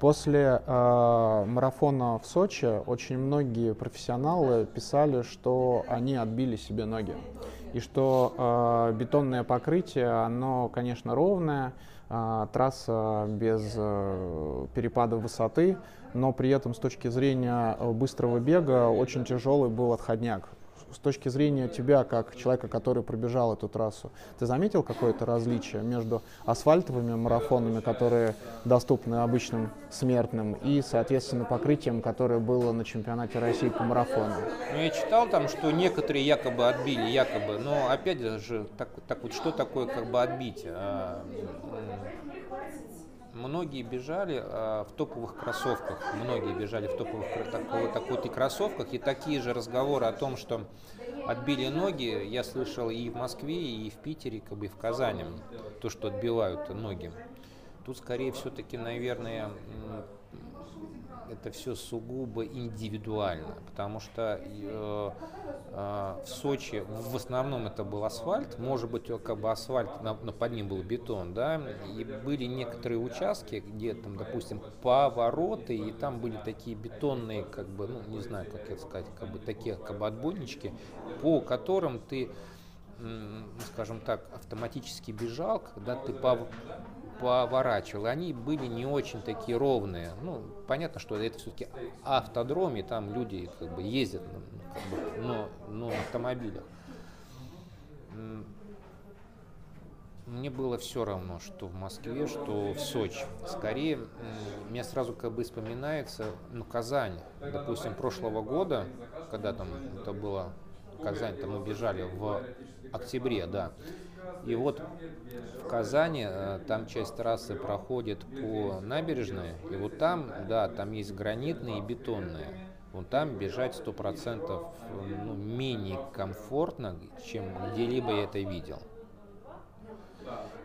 [0.00, 7.14] После э, марафона в Сочи очень многие профессионалы писали, что они отбили себе ноги.
[7.72, 11.72] И что э, бетонное покрытие, оно, конечно, ровное,
[12.52, 15.78] трасса без э, перепада высоты,
[16.14, 20.48] но при этом с точки зрения быстрого бега очень тяжелый был отходняк
[20.92, 26.22] с точки зрения тебя, как человека, который пробежал эту трассу, ты заметил какое-то различие между
[26.44, 28.34] асфальтовыми марафонами, которые
[28.64, 34.34] доступны обычным смертным, и, соответственно, покрытием, которое было на чемпионате России по марафону?
[34.72, 39.32] Ну, я читал там, что некоторые якобы отбили, якобы, но опять же, так, так вот,
[39.32, 40.72] что такое как бы отбитие?
[40.74, 41.22] А,
[43.34, 49.40] многие бежали э, в топовых кроссовках, многие бежали в топовых такой, такой кроссовках, и такие
[49.40, 50.66] же разговоры о том, что
[51.26, 55.24] отбили ноги, я слышал и в Москве, и в Питере, как бы и в Казани,
[55.80, 57.12] то, что отбивают ноги.
[57.84, 59.50] Тут скорее все-таки, наверное,
[61.32, 65.10] это все сугубо индивидуально, потому что э,
[65.70, 70.52] э, в Сочи в основном это был асфальт, может быть, как бы асфальт, но под
[70.52, 71.60] ним был бетон, да,
[71.96, 77.88] и были некоторые участки, где там, допустим, повороты, и там были такие бетонные, как бы,
[77.88, 80.72] ну, не знаю, как это сказать, как бы такие, как бы отбойнички,
[81.20, 82.30] по которым ты
[83.66, 86.46] скажем так, автоматически бежал, когда ты по
[87.22, 90.12] поворачивал, они были не очень такие ровные.
[90.22, 91.68] Ну, понятно, что это все-таки
[92.02, 96.64] автодром, и там люди как бы ездят как бы, но, но на автомобилях.
[100.26, 103.24] Мне было все равно, что в Москве, что в Сочи.
[103.46, 103.98] Скорее,
[104.70, 107.20] мне сразу как бы вспоминается, ну, Казань.
[107.40, 108.86] Допустим, прошлого года,
[109.30, 109.68] когда там
[110.00, 110.52] это было
[111.02, 112.42] Казань, там мы бежали в
[112.92, 113.72] октябре, да.
[114.42, 114.82] И вот
[115.56, 121.12] в Казани, э, там часть трассы проходит по набережной, и вот там, да, там есть
[121.14, 122.54] гранитные и бетонные.
[122.92, 128.82] Вот там бежать сто процентов ну, менее комфортно, чем где-либо я это видел.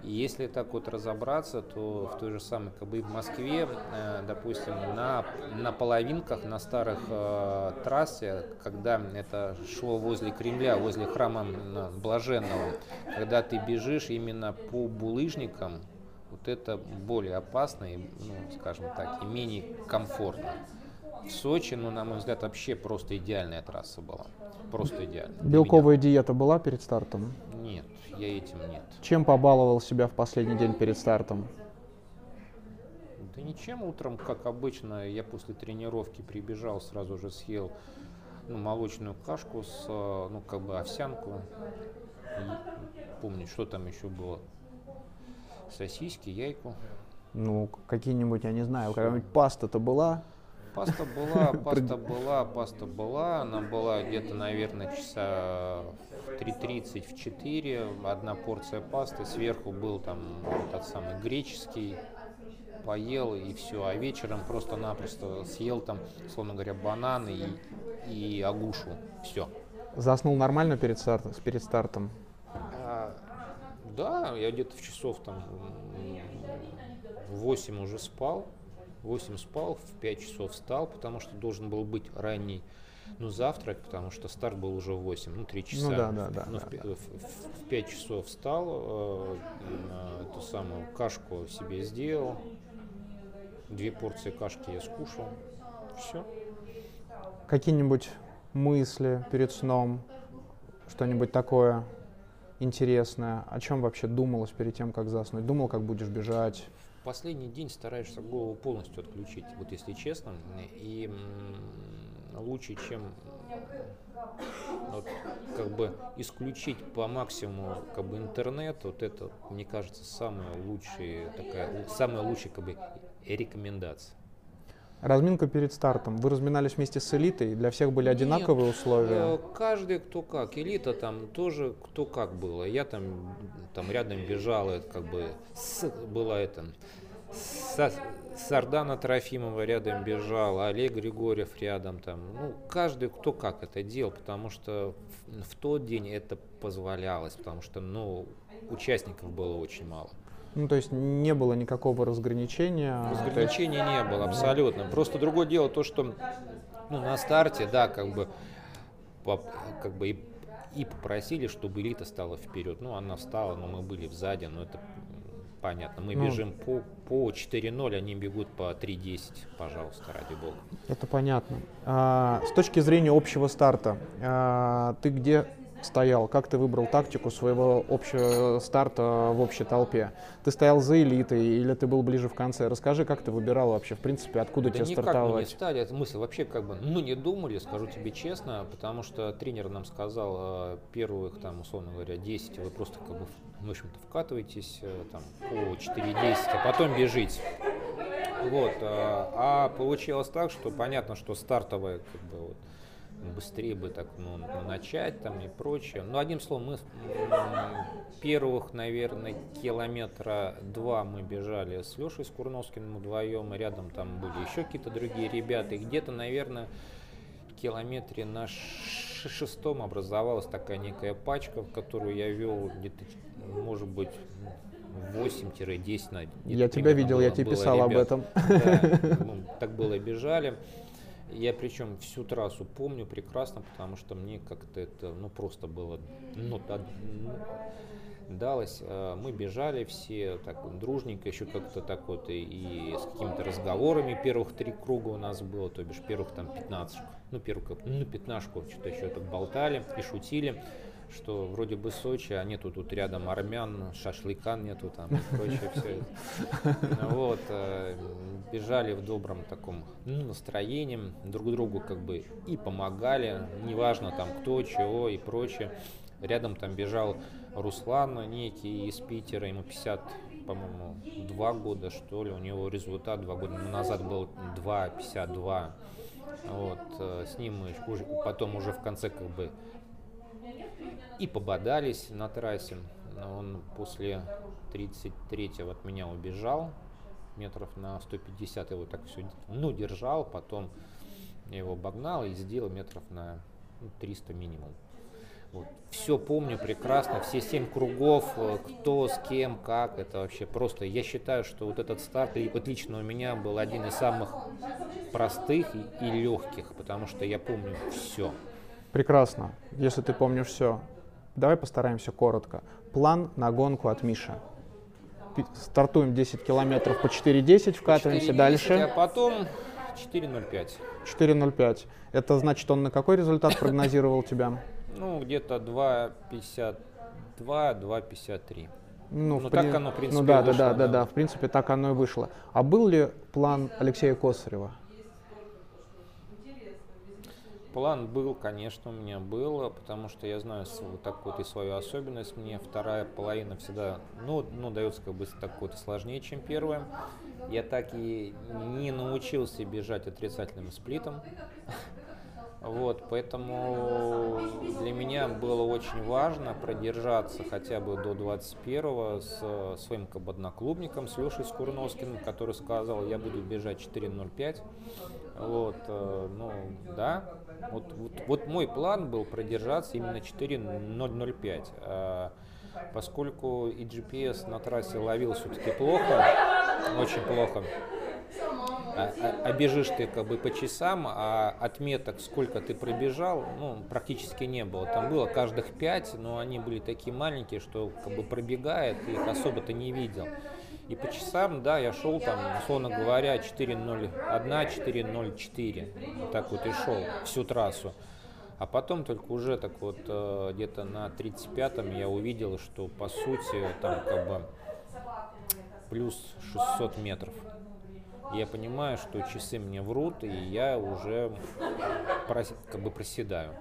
[0.04, 4.74] Если так вот разобраться, то в той же самой, как бы в Москве, э, допустим,
[4.96, 5.26] на,
[5.56, 11.46] на половинках, на старых э, трассе, когда это шло возле Кремля, возле храма
[12.02, 12.74] Блаженного,
[13.16, 15.82] когда ты бежишь именно по булыжникам,
[16.32, 20.54] вот это более опасно и, ну, скажем так, и менее комфортно.
[21.26, 24.28] В Сочи, ну, на мой взгляд, вообще просто идеальная трасса была.
[24.72, 25.36] Просто идеально.
[25.42, 27.34] Белковая диета была перед стартом?
[28.18, 28.84] Я этим нет.
[29.02, 31.48] Чем побаловал себя в последний день перед стартом?
[33.36, 33.84] Да ничем.
[33.84, 37.72] Утром, как обычно, я после тренировки прибежал, сразу же съел
[38.48, 41.42] ну, молочную кашку с, ну, как бы овсянку.
[42.40, 44.40] И, помню, что там еще было.
[45.70, 46.74] Сосиски, яйку.
[47.34, 50.24] Ну, какие-нибудь, я не знаю, какая-нибудь паста-то была?
[50.74, 53.42] Паста была, паста была, паста была.
[53.42, 55.84] Она была где-то, наверное, часа
[56.40, 57.90] 3.30, в 4.
[58.06, 59.26] Одна порция пасты.
[59.26, 61.96] Сверху был там тот самый греческий.
[62.86, 63.84] Поел и все.
[63.86, 66.00] А вечером просто-напросто съел там,
[66.34, 67.36] словно говоря, бананы
[68.08, 68.90] и, и агушу.
[69.24, 69.50] Все.
[69.96, 71.34] Заснул нормально перед, стартом?
[71.44, 72.10] Перед стартом?
[72.54, 73.16] А,
[73.96, 75.44] да, я где-то в часов там
[77.30, 78.48] в 8 уже спал.
[79.04, 82.62] 8 спал, в 5 часов встал, потому что должен был быть ранний
[83.20, 85.90] ну, завтрак, потому что старт был уже в 8, ну, 3 часа.
[85.90, 86.46] Ну, да, да, да.
[86.50, 86.96] Ну, да, в, да.
[86.96, 89.38] В, в 5 часов встал, э,
[89.90, 92.38] э, эту самую кашку себе сделал,
[93.70, 95.30] две порции кашки я скушал,
[95.98, 96.26] все.
[97.48, 98.10] Какие-нибудь
[98.54, 100.02] мысли перед сном,
[100.90, 101.84] что-нибудь такое
[102.60, 103.46] интересное?
[103.50, 105.46] О чем вообще думалось перед тем, как заснуть?
[105.46, 106.68] Думал, как будешь бежать?
[107.08, 110.34] последний день стараешься голову полностью отключить, вот если честно,
[110.74, 111.10] и
[112.36, 113.14] лучше, чем
[114.92, 115.06] вот,
[115.56, 121.88] как бы исключить по максимуму как бы интернет, вот это, мне кажется, самая лучшая такая,
[121.88, 122.78] самая лучшая как бы
[123.26, 124.16] рекомендация.
[125.02, 126.18] Разминка перед стартом.
[126.18, 127.54] Вы разминались вместе с элитой?
[127.54, 129.36] Для всех были одинаковые Нет, условия?
[129.36, 130.58] Э, каждый кто как.
[130.58, 132.64] Элита там тоже кто как было.
[132.64, 133.36] Я там,
[133.76, 136.66] там рядом бежал, это как бы с, была это
[138.38, 142.34] Сардана Трофимова рядом бежал, Олег Григорьев рядом там.
[142.34, 144.96] Ну, каждый кто как это делал, потому что
[145.28, 148.28] в, в тот день это позволялось, потому что, ну,
[148.70, 150.10] участников было очень мало.
[150.56, 153.00] Ну, то есть не было никакого разграничения?
[153.12, 154.86] Разграничения не было, абсолютно.
[154.86, 156.16] Просто другое дело то, что
[156.90, 158.28] ну, на старте, да, как бы,
[159.84, 160.26] как бы и,
[160.76, 162.82] и попросили, чтобы элита стала вперед.
[162.82, 164.80] Ну, она стала, но мы были сзади, но это
[165.68, 166.02] понятно.
[166.02, 169.20] Мы ну, бежим по, по 4.0, они бегут по 3.10,
[169.58, 170.56] пожалуйста, ради бога.
[170.88, 171.58] Это понятно.
[171.86, 175.46] А, с точки зрения общего старта, а, ты где
[175.82, 176.28] стоял?
[176.28, 180.12] Как ты выбрал тактику своего общего старта в общей толпе?
[180.44, 182.68] Ты стоял за элитой или ты был ближе в конце?
[182.68, 185.34] Расскажи, как ты выбирал вообще, в принципе, откуда да тебе никак стартовать?
[185.34, 189.04] Мы не стали, это мысль вообще как бы, ну не думали, скажу тебе честно, потому
[189.04, 193.28] что тренер нам сказал э, первых, там, условно говоря, 10, вы просто как бы,
[193.62, 197.42] в общем-то, вкатываетесь э, там по 4-10, а потом бежите.
[198.44, 202.58] Вот, а, а получилось так, что понятно, что стартовая как бы вот,
[203.36, 204.38] быстрее бы так ну,
[204.68, 206.04] начать там и прочее.
[206.04, 206.78] Но одним словом, мы
[208.22, 214.64] первых, наверное, километра два мы бежали с Лешей Скурновским вдвоем, и рядом там были еще
[214.64, 216.68] какие-то другие ребята, и где-то, наверное,
[217.62, 223.04] километре на шестом образовалась такая некая пачка, в которую я вел где-то,
[223.64, 224.12] может быть,
[225.14, 227.92] 8-10 на Я тебя видел, было, я тебе писал ребят.
[227.92, 228.24] об этом.
[228.36, 230.56] Да, ну, так было, бежали.
[231.32, 236.00] Я причем всю трассу помню прекрасно, потому что мне как-то это, ну, просто было,
[236.36, 237.32] ну, да, ну
[238.30, 238.80] далось.
[238.82, 244.20] А, мы бежали все так дружненько, еще как-то так вот и, и с какими-то разговорами.
[244.24, 246.98] Первых три круга у нас было, то бишь первых там 15,
[247.32, 250.64] ну, первых, ну, пятнашку, что-то еще так болтали и шутили
[251.14, 256.00] что вроде бы Сочи, а нету тут рядом армян, шашлыкан нету там и прочее все.
[257.10, 257.96] Вот, э,
[258.52, 264.62] бежали в добром таком ну, настроении, друг другу как бы и помогали, неважно там кто,
[264.64, 265.72] чего и прочее.
[266.22, 267.18] Рядом там бежал
[267.56, 270.02] Руслан некий из Питера, ему 50
[270.48, 270.96] по-моему,
[271.28, 274.30] два года, что ли, у него результат два года назад был
[274.64, 275.72] 2,52.
[276.46, 279.50] Вот, э, с ним мы уже, потом уже в конце как бы
[281.20, 282.78] и пободались на трассе.
[283.24, 284.22] Он после
[284.74, 286.72] 33-го от меня убежал,
[287.36, 290.70] метров на 150 его так все, ну, держал, потом
[291.50, 293.40] я его обогнал и сделал метров на
[294.00, 294.70] 300 ну, минимум.
[295.54, 295.68] Вот.
[295.90, 300.84] Все помню прекрасно, все семь кругов, э, кто с кем, как, это вообще просто.
[300.84, 304.36] Я считаю, что вот этот старт, и вот лично у меня был один из самых
[305.14, 308.34] простых и, и легких, потому что я помню все.
[308.98, 310.80] Прекрасно, если ты помнишь все.
[311.36, 312.64] Давай постараемся коротко.
[312.94, 314.34] План на гонку от Миши.
[315.54, 318.74] Стартуем 10 километров по 4.10, вкатываемся 4.10, дальше.
[318.74, 319.46] А потом
[320.12, 320.70] 4.05.
[321.06, 321.86] 4.05.
[322.12, 324.64] Это значит, он на какой результат прогнозировал тебя?
[324.96, 326.76] Ну, где-то 2.52,
[327.38, 328.68] 2.53.
[329.12, 329.58] Ну, ну при...
[329.58, 331.92] так оно, в принципе, ну, да, вышло, да, да, да, да, в принципе, так оно
[331.92, 332.32] и вышло.
[332.52, 334.72] А был ли план Алексея Косарева?
[337.78, 341.76] План был, конечно, у меня был, потому что я знаю вот так вот и свою
[341.76, 342.36] особенность.
[342.36, 346.88] Мне вторая половина всегда, ну, ну дается как бы так вот сложнее, чем первая.
[347.52, 348.34] Я так и
[348.74, 351.22] не научился бежать отрицательным сплитом.
[352.60, 354.42] Вот, поэтому
[354.80, 361.46] для меня было очень важно продержаться хотя бы до 21-го с своим одноклубником, с Лешей
[361.46, 364.62] Скурновским, который сказал, я буду бежать 4.05.
[365.38, 366.52] Вот, э, ну,
[366.96, 367.38] да,
[367.72, 371.68] вот, вот, вот мой план был продержаться именно 4.005.
[371.82, 372.34] А,
[372.94, 376.26] поскольку и GPS на трассе ловил все-таки плохо,
[377.00, 377.64] очень плохо,
[378.98, 383.84] а, а, а бежишь ты как бы по часам, а отметок, сколько ты пробежал, ну,
[383.90, 384.88] практически не было.
[384.88, 389.28] Там было каждых пять, но они были такие маленькие, что как бы пробегает, ты их
[389.28, 390.28] особо ты не видел.
[390.90, 394.10] И по часам, да, я шел там, условно говоря, 4.01,
[394.86, 396.32] 4.04.
[396.32, 397.94] Так вот и шел всю трассу.
[398.58, 403.68] А потом только уже так вот э, где-то на 35-м я увидел, что по сути
[403.82, 404.42] там как бы
[405.90, 407.34] плюс 600 метров.
[408.34, 411.32] Я понимаю, что часы мне врут, и я уже
[412.28, 413.52] прос, как бы проседаю.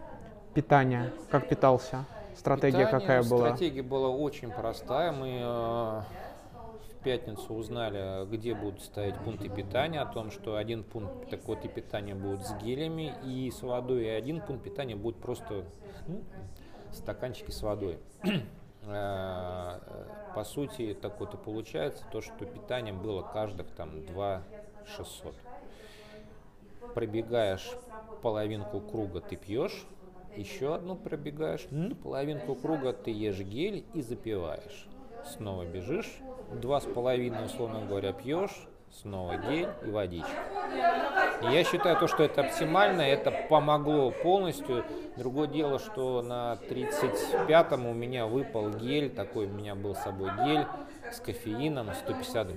[0.54, 1.12] Питание.
[1.30, 2.04] Как питался?
[2.36, 3.48] Стратегия Питание, какая была?
[3.48, 5.12] Стратегия была очень простая.
[5.12, 6.02] Мы э,
[7.06, 12.16] пятницу узнали, где будут стоять пункты питания, о том, что один пункт такой и питания
[12.16, 15.66] будет с гелями и с водой, и один пункт питания будет просто
[16.08, 16.24] ну,
[16.90, 17.98] стаканчики с водой.
[18.88, 19.80] Э,
[20.36, 24.42] по сути, так вот и получается, то, что питание было каждых там 2
[24.96, 25.34] 600.
[26.94, 27.68] Пробегаешь
[28.22, 29.86] половинку круга, ты пьешь,
[30.36, 34.86] еще одну пробегаешь, ну, половинку круга ты ешь гель и запиваешь.
[35.24, 36.20] Снова бежишь,
[36.52, 40.30] два с половиной, условно говоря, пьешь, снова гель и водичка.
[41.42, 44.84] И я считаю то, что это оптимально, это помогло полностью.
[45.16, 50.30] Другое дело, что на 35-м у меня выпал гель, такой у меня был с собой
[50.44, 50.66] гель
[51.12, 52.48] с кофеином 150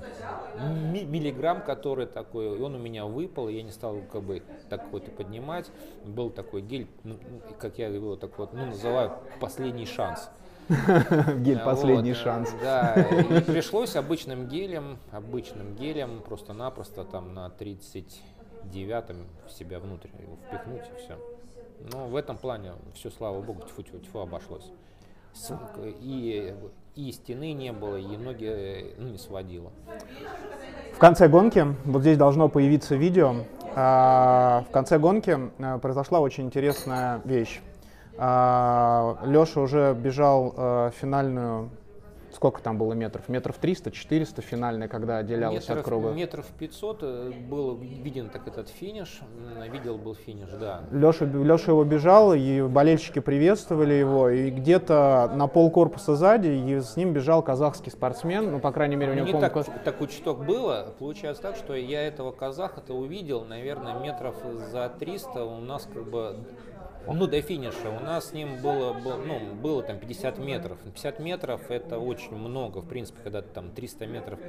[1.06, 4.86] миллиграмм, который такой, и он у меня выпал, и я не стал как бы так
[4.92, 5.70] вот и поднимать.
[6.04, 7.18] Был такой гель, ну,
[7.60, 10.30] как я говорил, так вот, ну, называю последний шанс.
[11.40, 12.54] Гель последний вот, шанс.
[12.62, 19.18] Да, и пришлось обычным гелем, обычным гелем просто-напросто там на 39-м
[19.50, 21.18] себя внутрь его впихнуть и все.
[21.92, 24.72] Но в этом плане все, слава богу, тьфу-тьфу-тьфу обошлось.
[26.02, 26.54] И,
[26.96, 29.72] и стены не было, и ноги ну, не сводило.
[30.94, 33.36] В конце гонки, вот здесь должно появиться видео,
[33.76, 37.62] а, в конце гонки а, произошла очень интересная вещь.
[38.22, 41.70] А, Леша уже бежал э, финальную
[42.32, 43.28] Сколько там было метров?
[43.28, 46.10] Метров 300, 400 финальная, когда отделялась метров, от круга?
[46.12, 49.22] Метров 500 э, был виден так этот финиш,
[49.72, 50.82] видел был финиш, да.
[50.92, 56.80] Леша, Леша его бежал, и болельщики приветствовали его, и где-то на пол корпуса сзади и
[56.80, 59.28] с ним бежал казахский спортсмен, ну, по крайней мере, у него...
[59.28, 59.54] Не так,
[59.84, 64.36] так чуток было, получается так, что я этого казаха-то увидел, наверное, метров
[64.72, 66.36] за 300, у нас как бы
[67.08, 67.90] ну, до финиша.
[67.90, 70.80] У нас с ним было, было, ну, было там 50 метров.
[70.80, 74.40] 50 метров это очень много, в принципе, когда там 300 метров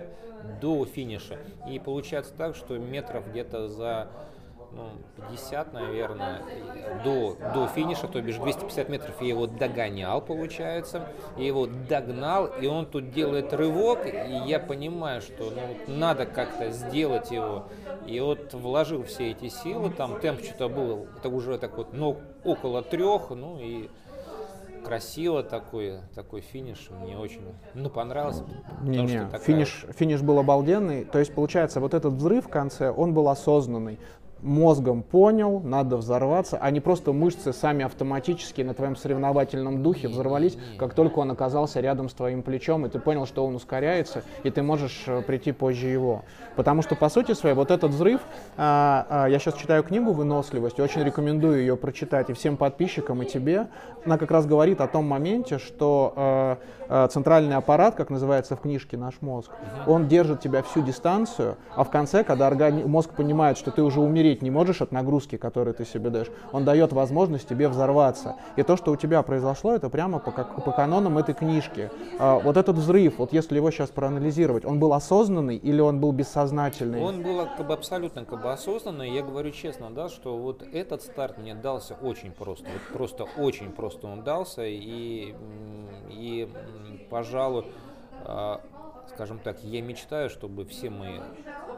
[0.60, 1.38] до финиша.
[1.68, 4.08] И получается так, что метров где-то за
[4.72, 4.90] ну,
[5.28, 6.42] 50, наверное,
[7.04, 9.20] до, до финиша, то бишь 250 метров.
[9.20, 15.20] Я его догонял, получается, я его догнал, и он тут делает рывок, и я понимаю,
[15.20, 17.68] что ну, надо как-то сделать его,
[18.06, 22.18] и вот вложил все эти силы, там темп что-то был, это уже так вот, ну,
[22.44, 23.90] около трех, ну и
[24.80, 27.42] красиво такой, такой финиш, мне очень,
[27.74, 28.44] ну, понравился.
[28.82, 29.40] Не, не, такая...
[29.40, 33.98] финиш, финиш был обалденный, то есть, получается, вот этот взрыв в конце, он был осознанный,
[34.42, 40.56] мозгом понял, надо взорваться, а не просто мышцы сами автоматически на твоем соревновательном духе взорвались,
[40.78, 44.50] как только он оказался рядом с твоим плечом, и ты понял, что он ускоряется, и
[44.50, 46.24] ты можешь э, прийти позже его.
[46.56, 48.20] Потому что, по сути своей, вот этот взрыв,
[48.56, 53.26] а, а, я сейчас читаю книгу «Выносливость», очень рекомендую ее прочитать и всем подписчикам, и
[53.26, 53.68] тебе.
[54.04, 56.56] Она как раз говорит о том моменте, что э,
[56.88, 59.50] э, центральный аппарат, как называется в книжке «Наш мозг»,
[59.86, 64.29] он держит тебя всю дистанцию, а в конце, когда мозг понимает, что ты уже умереть
[64.42, 68.36] не можешь от нагрузки, которую ты себе даешь, он дает возможность тебе взорваться.
[68.56, 71.90] И то, что у тебя произошло, это прямо по, как- по канонам этой книжки.
[72.18, 76.12] А, вот этот взрыв, вот если его сейчас проанализировать, он был осознанный или он был
[76.12, 77.02] бессознательный?
[77.02, 79.10] Он был как бы абсолютно как бы осознанный.
[79.10, 82.66] Я говорю честно, да, что вот этот старт мне дался очень просто.
[82.66, 84.62] Вот просто очень просто он дался.
[84.64, 85.34] И,
[86.10, 86.48] и
[87.08, 87.66] пожалуй,
[88.24, 88.60] а,
[89.14, 91.18] скажем так, я мечтаю, чтобы все мои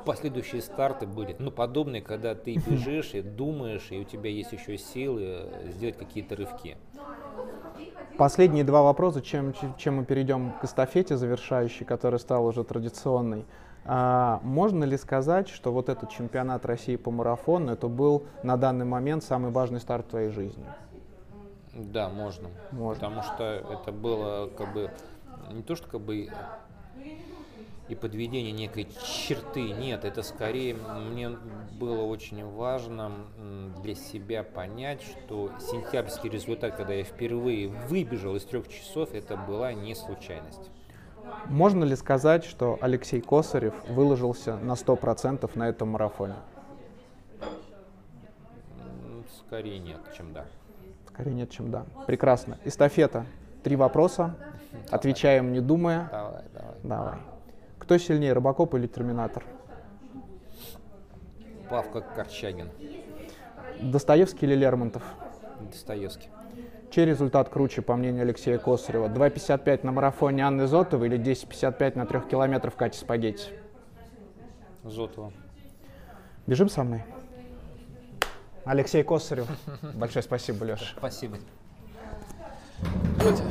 [0.04, 4.78] последующие старты были, ну, подобные, когда ты бежишь и думаешь, и у тебя есть еще
[4.78, 6.76] силы сделать какие-то рывки.
[8.18, 13.46] Последние два вопроса, чем, чем мы перейдем к эстафете завершающей, которая стала уже традиционной.
[13.84, 18.84] А, можно ли сказать, что вот этот чемпионат России по марафону, это был на данный
[18.84, 20.64] момент самый важный старт в твоей жизни?
[21.74, 22.50] Да, можно.
[22.70, 22.94] Можно.
[22.94, 24.90] Потому что это было как бы
[25.50, 26.28] не то, что как бы
[27.88, 29.70] и подведение некой черты.
[29.72, 31.30] Нет, это скорее мне
[31.72, 33.12] было очень важно
[33.82, 39.72] для себя понять, что сентябрьский результат, когда я впервые выбежал из трех часов, это была
[39.72, 40.70] не случайность.
[41.46, 46.34] Можно ли сказать, что Алексей Косарев выложился на 100% на этом марафоне?
[49.46, 50.46] Скорее нет, чем да.
[51.08, 51.84] Скорее нет, чем да.
[52.06, 52.58] Прекрасно.
[52.64, 53.26] Эстафета.
[53.62, 54.34] Три вопроса.
[54.90, 56.08] Отвечаем, не думая.
[56.10, 56.74] Давай, давай.
[56.82, 57.31] Давай.
[57.92, 59.44] Кто сильнее, Робокоп или Терминатор?
[61.68, 62.70] Павка Корчагин,
[63.82, 65.02] Достоевский или Лермонтов?
[65.60, 66.30] Достоевский.
[66.90, 69.08] Чей результат круче, по мнению Алексея Косарева?
[69.08, 73.50] 2.55 на марафоне Анны Зотовой или 10.55 на трех километрах Кати Спагетти?
[74.84, 75.30] Зотова.
[76.46, 77.04] Бежим со мной.
[78.64, 79.48] Алексей Косарев.
[79.94, 80.86] Большое спасибо, Леша.
[80.96, 81.36] Спасибо.
[83.18, 83.42] Давайте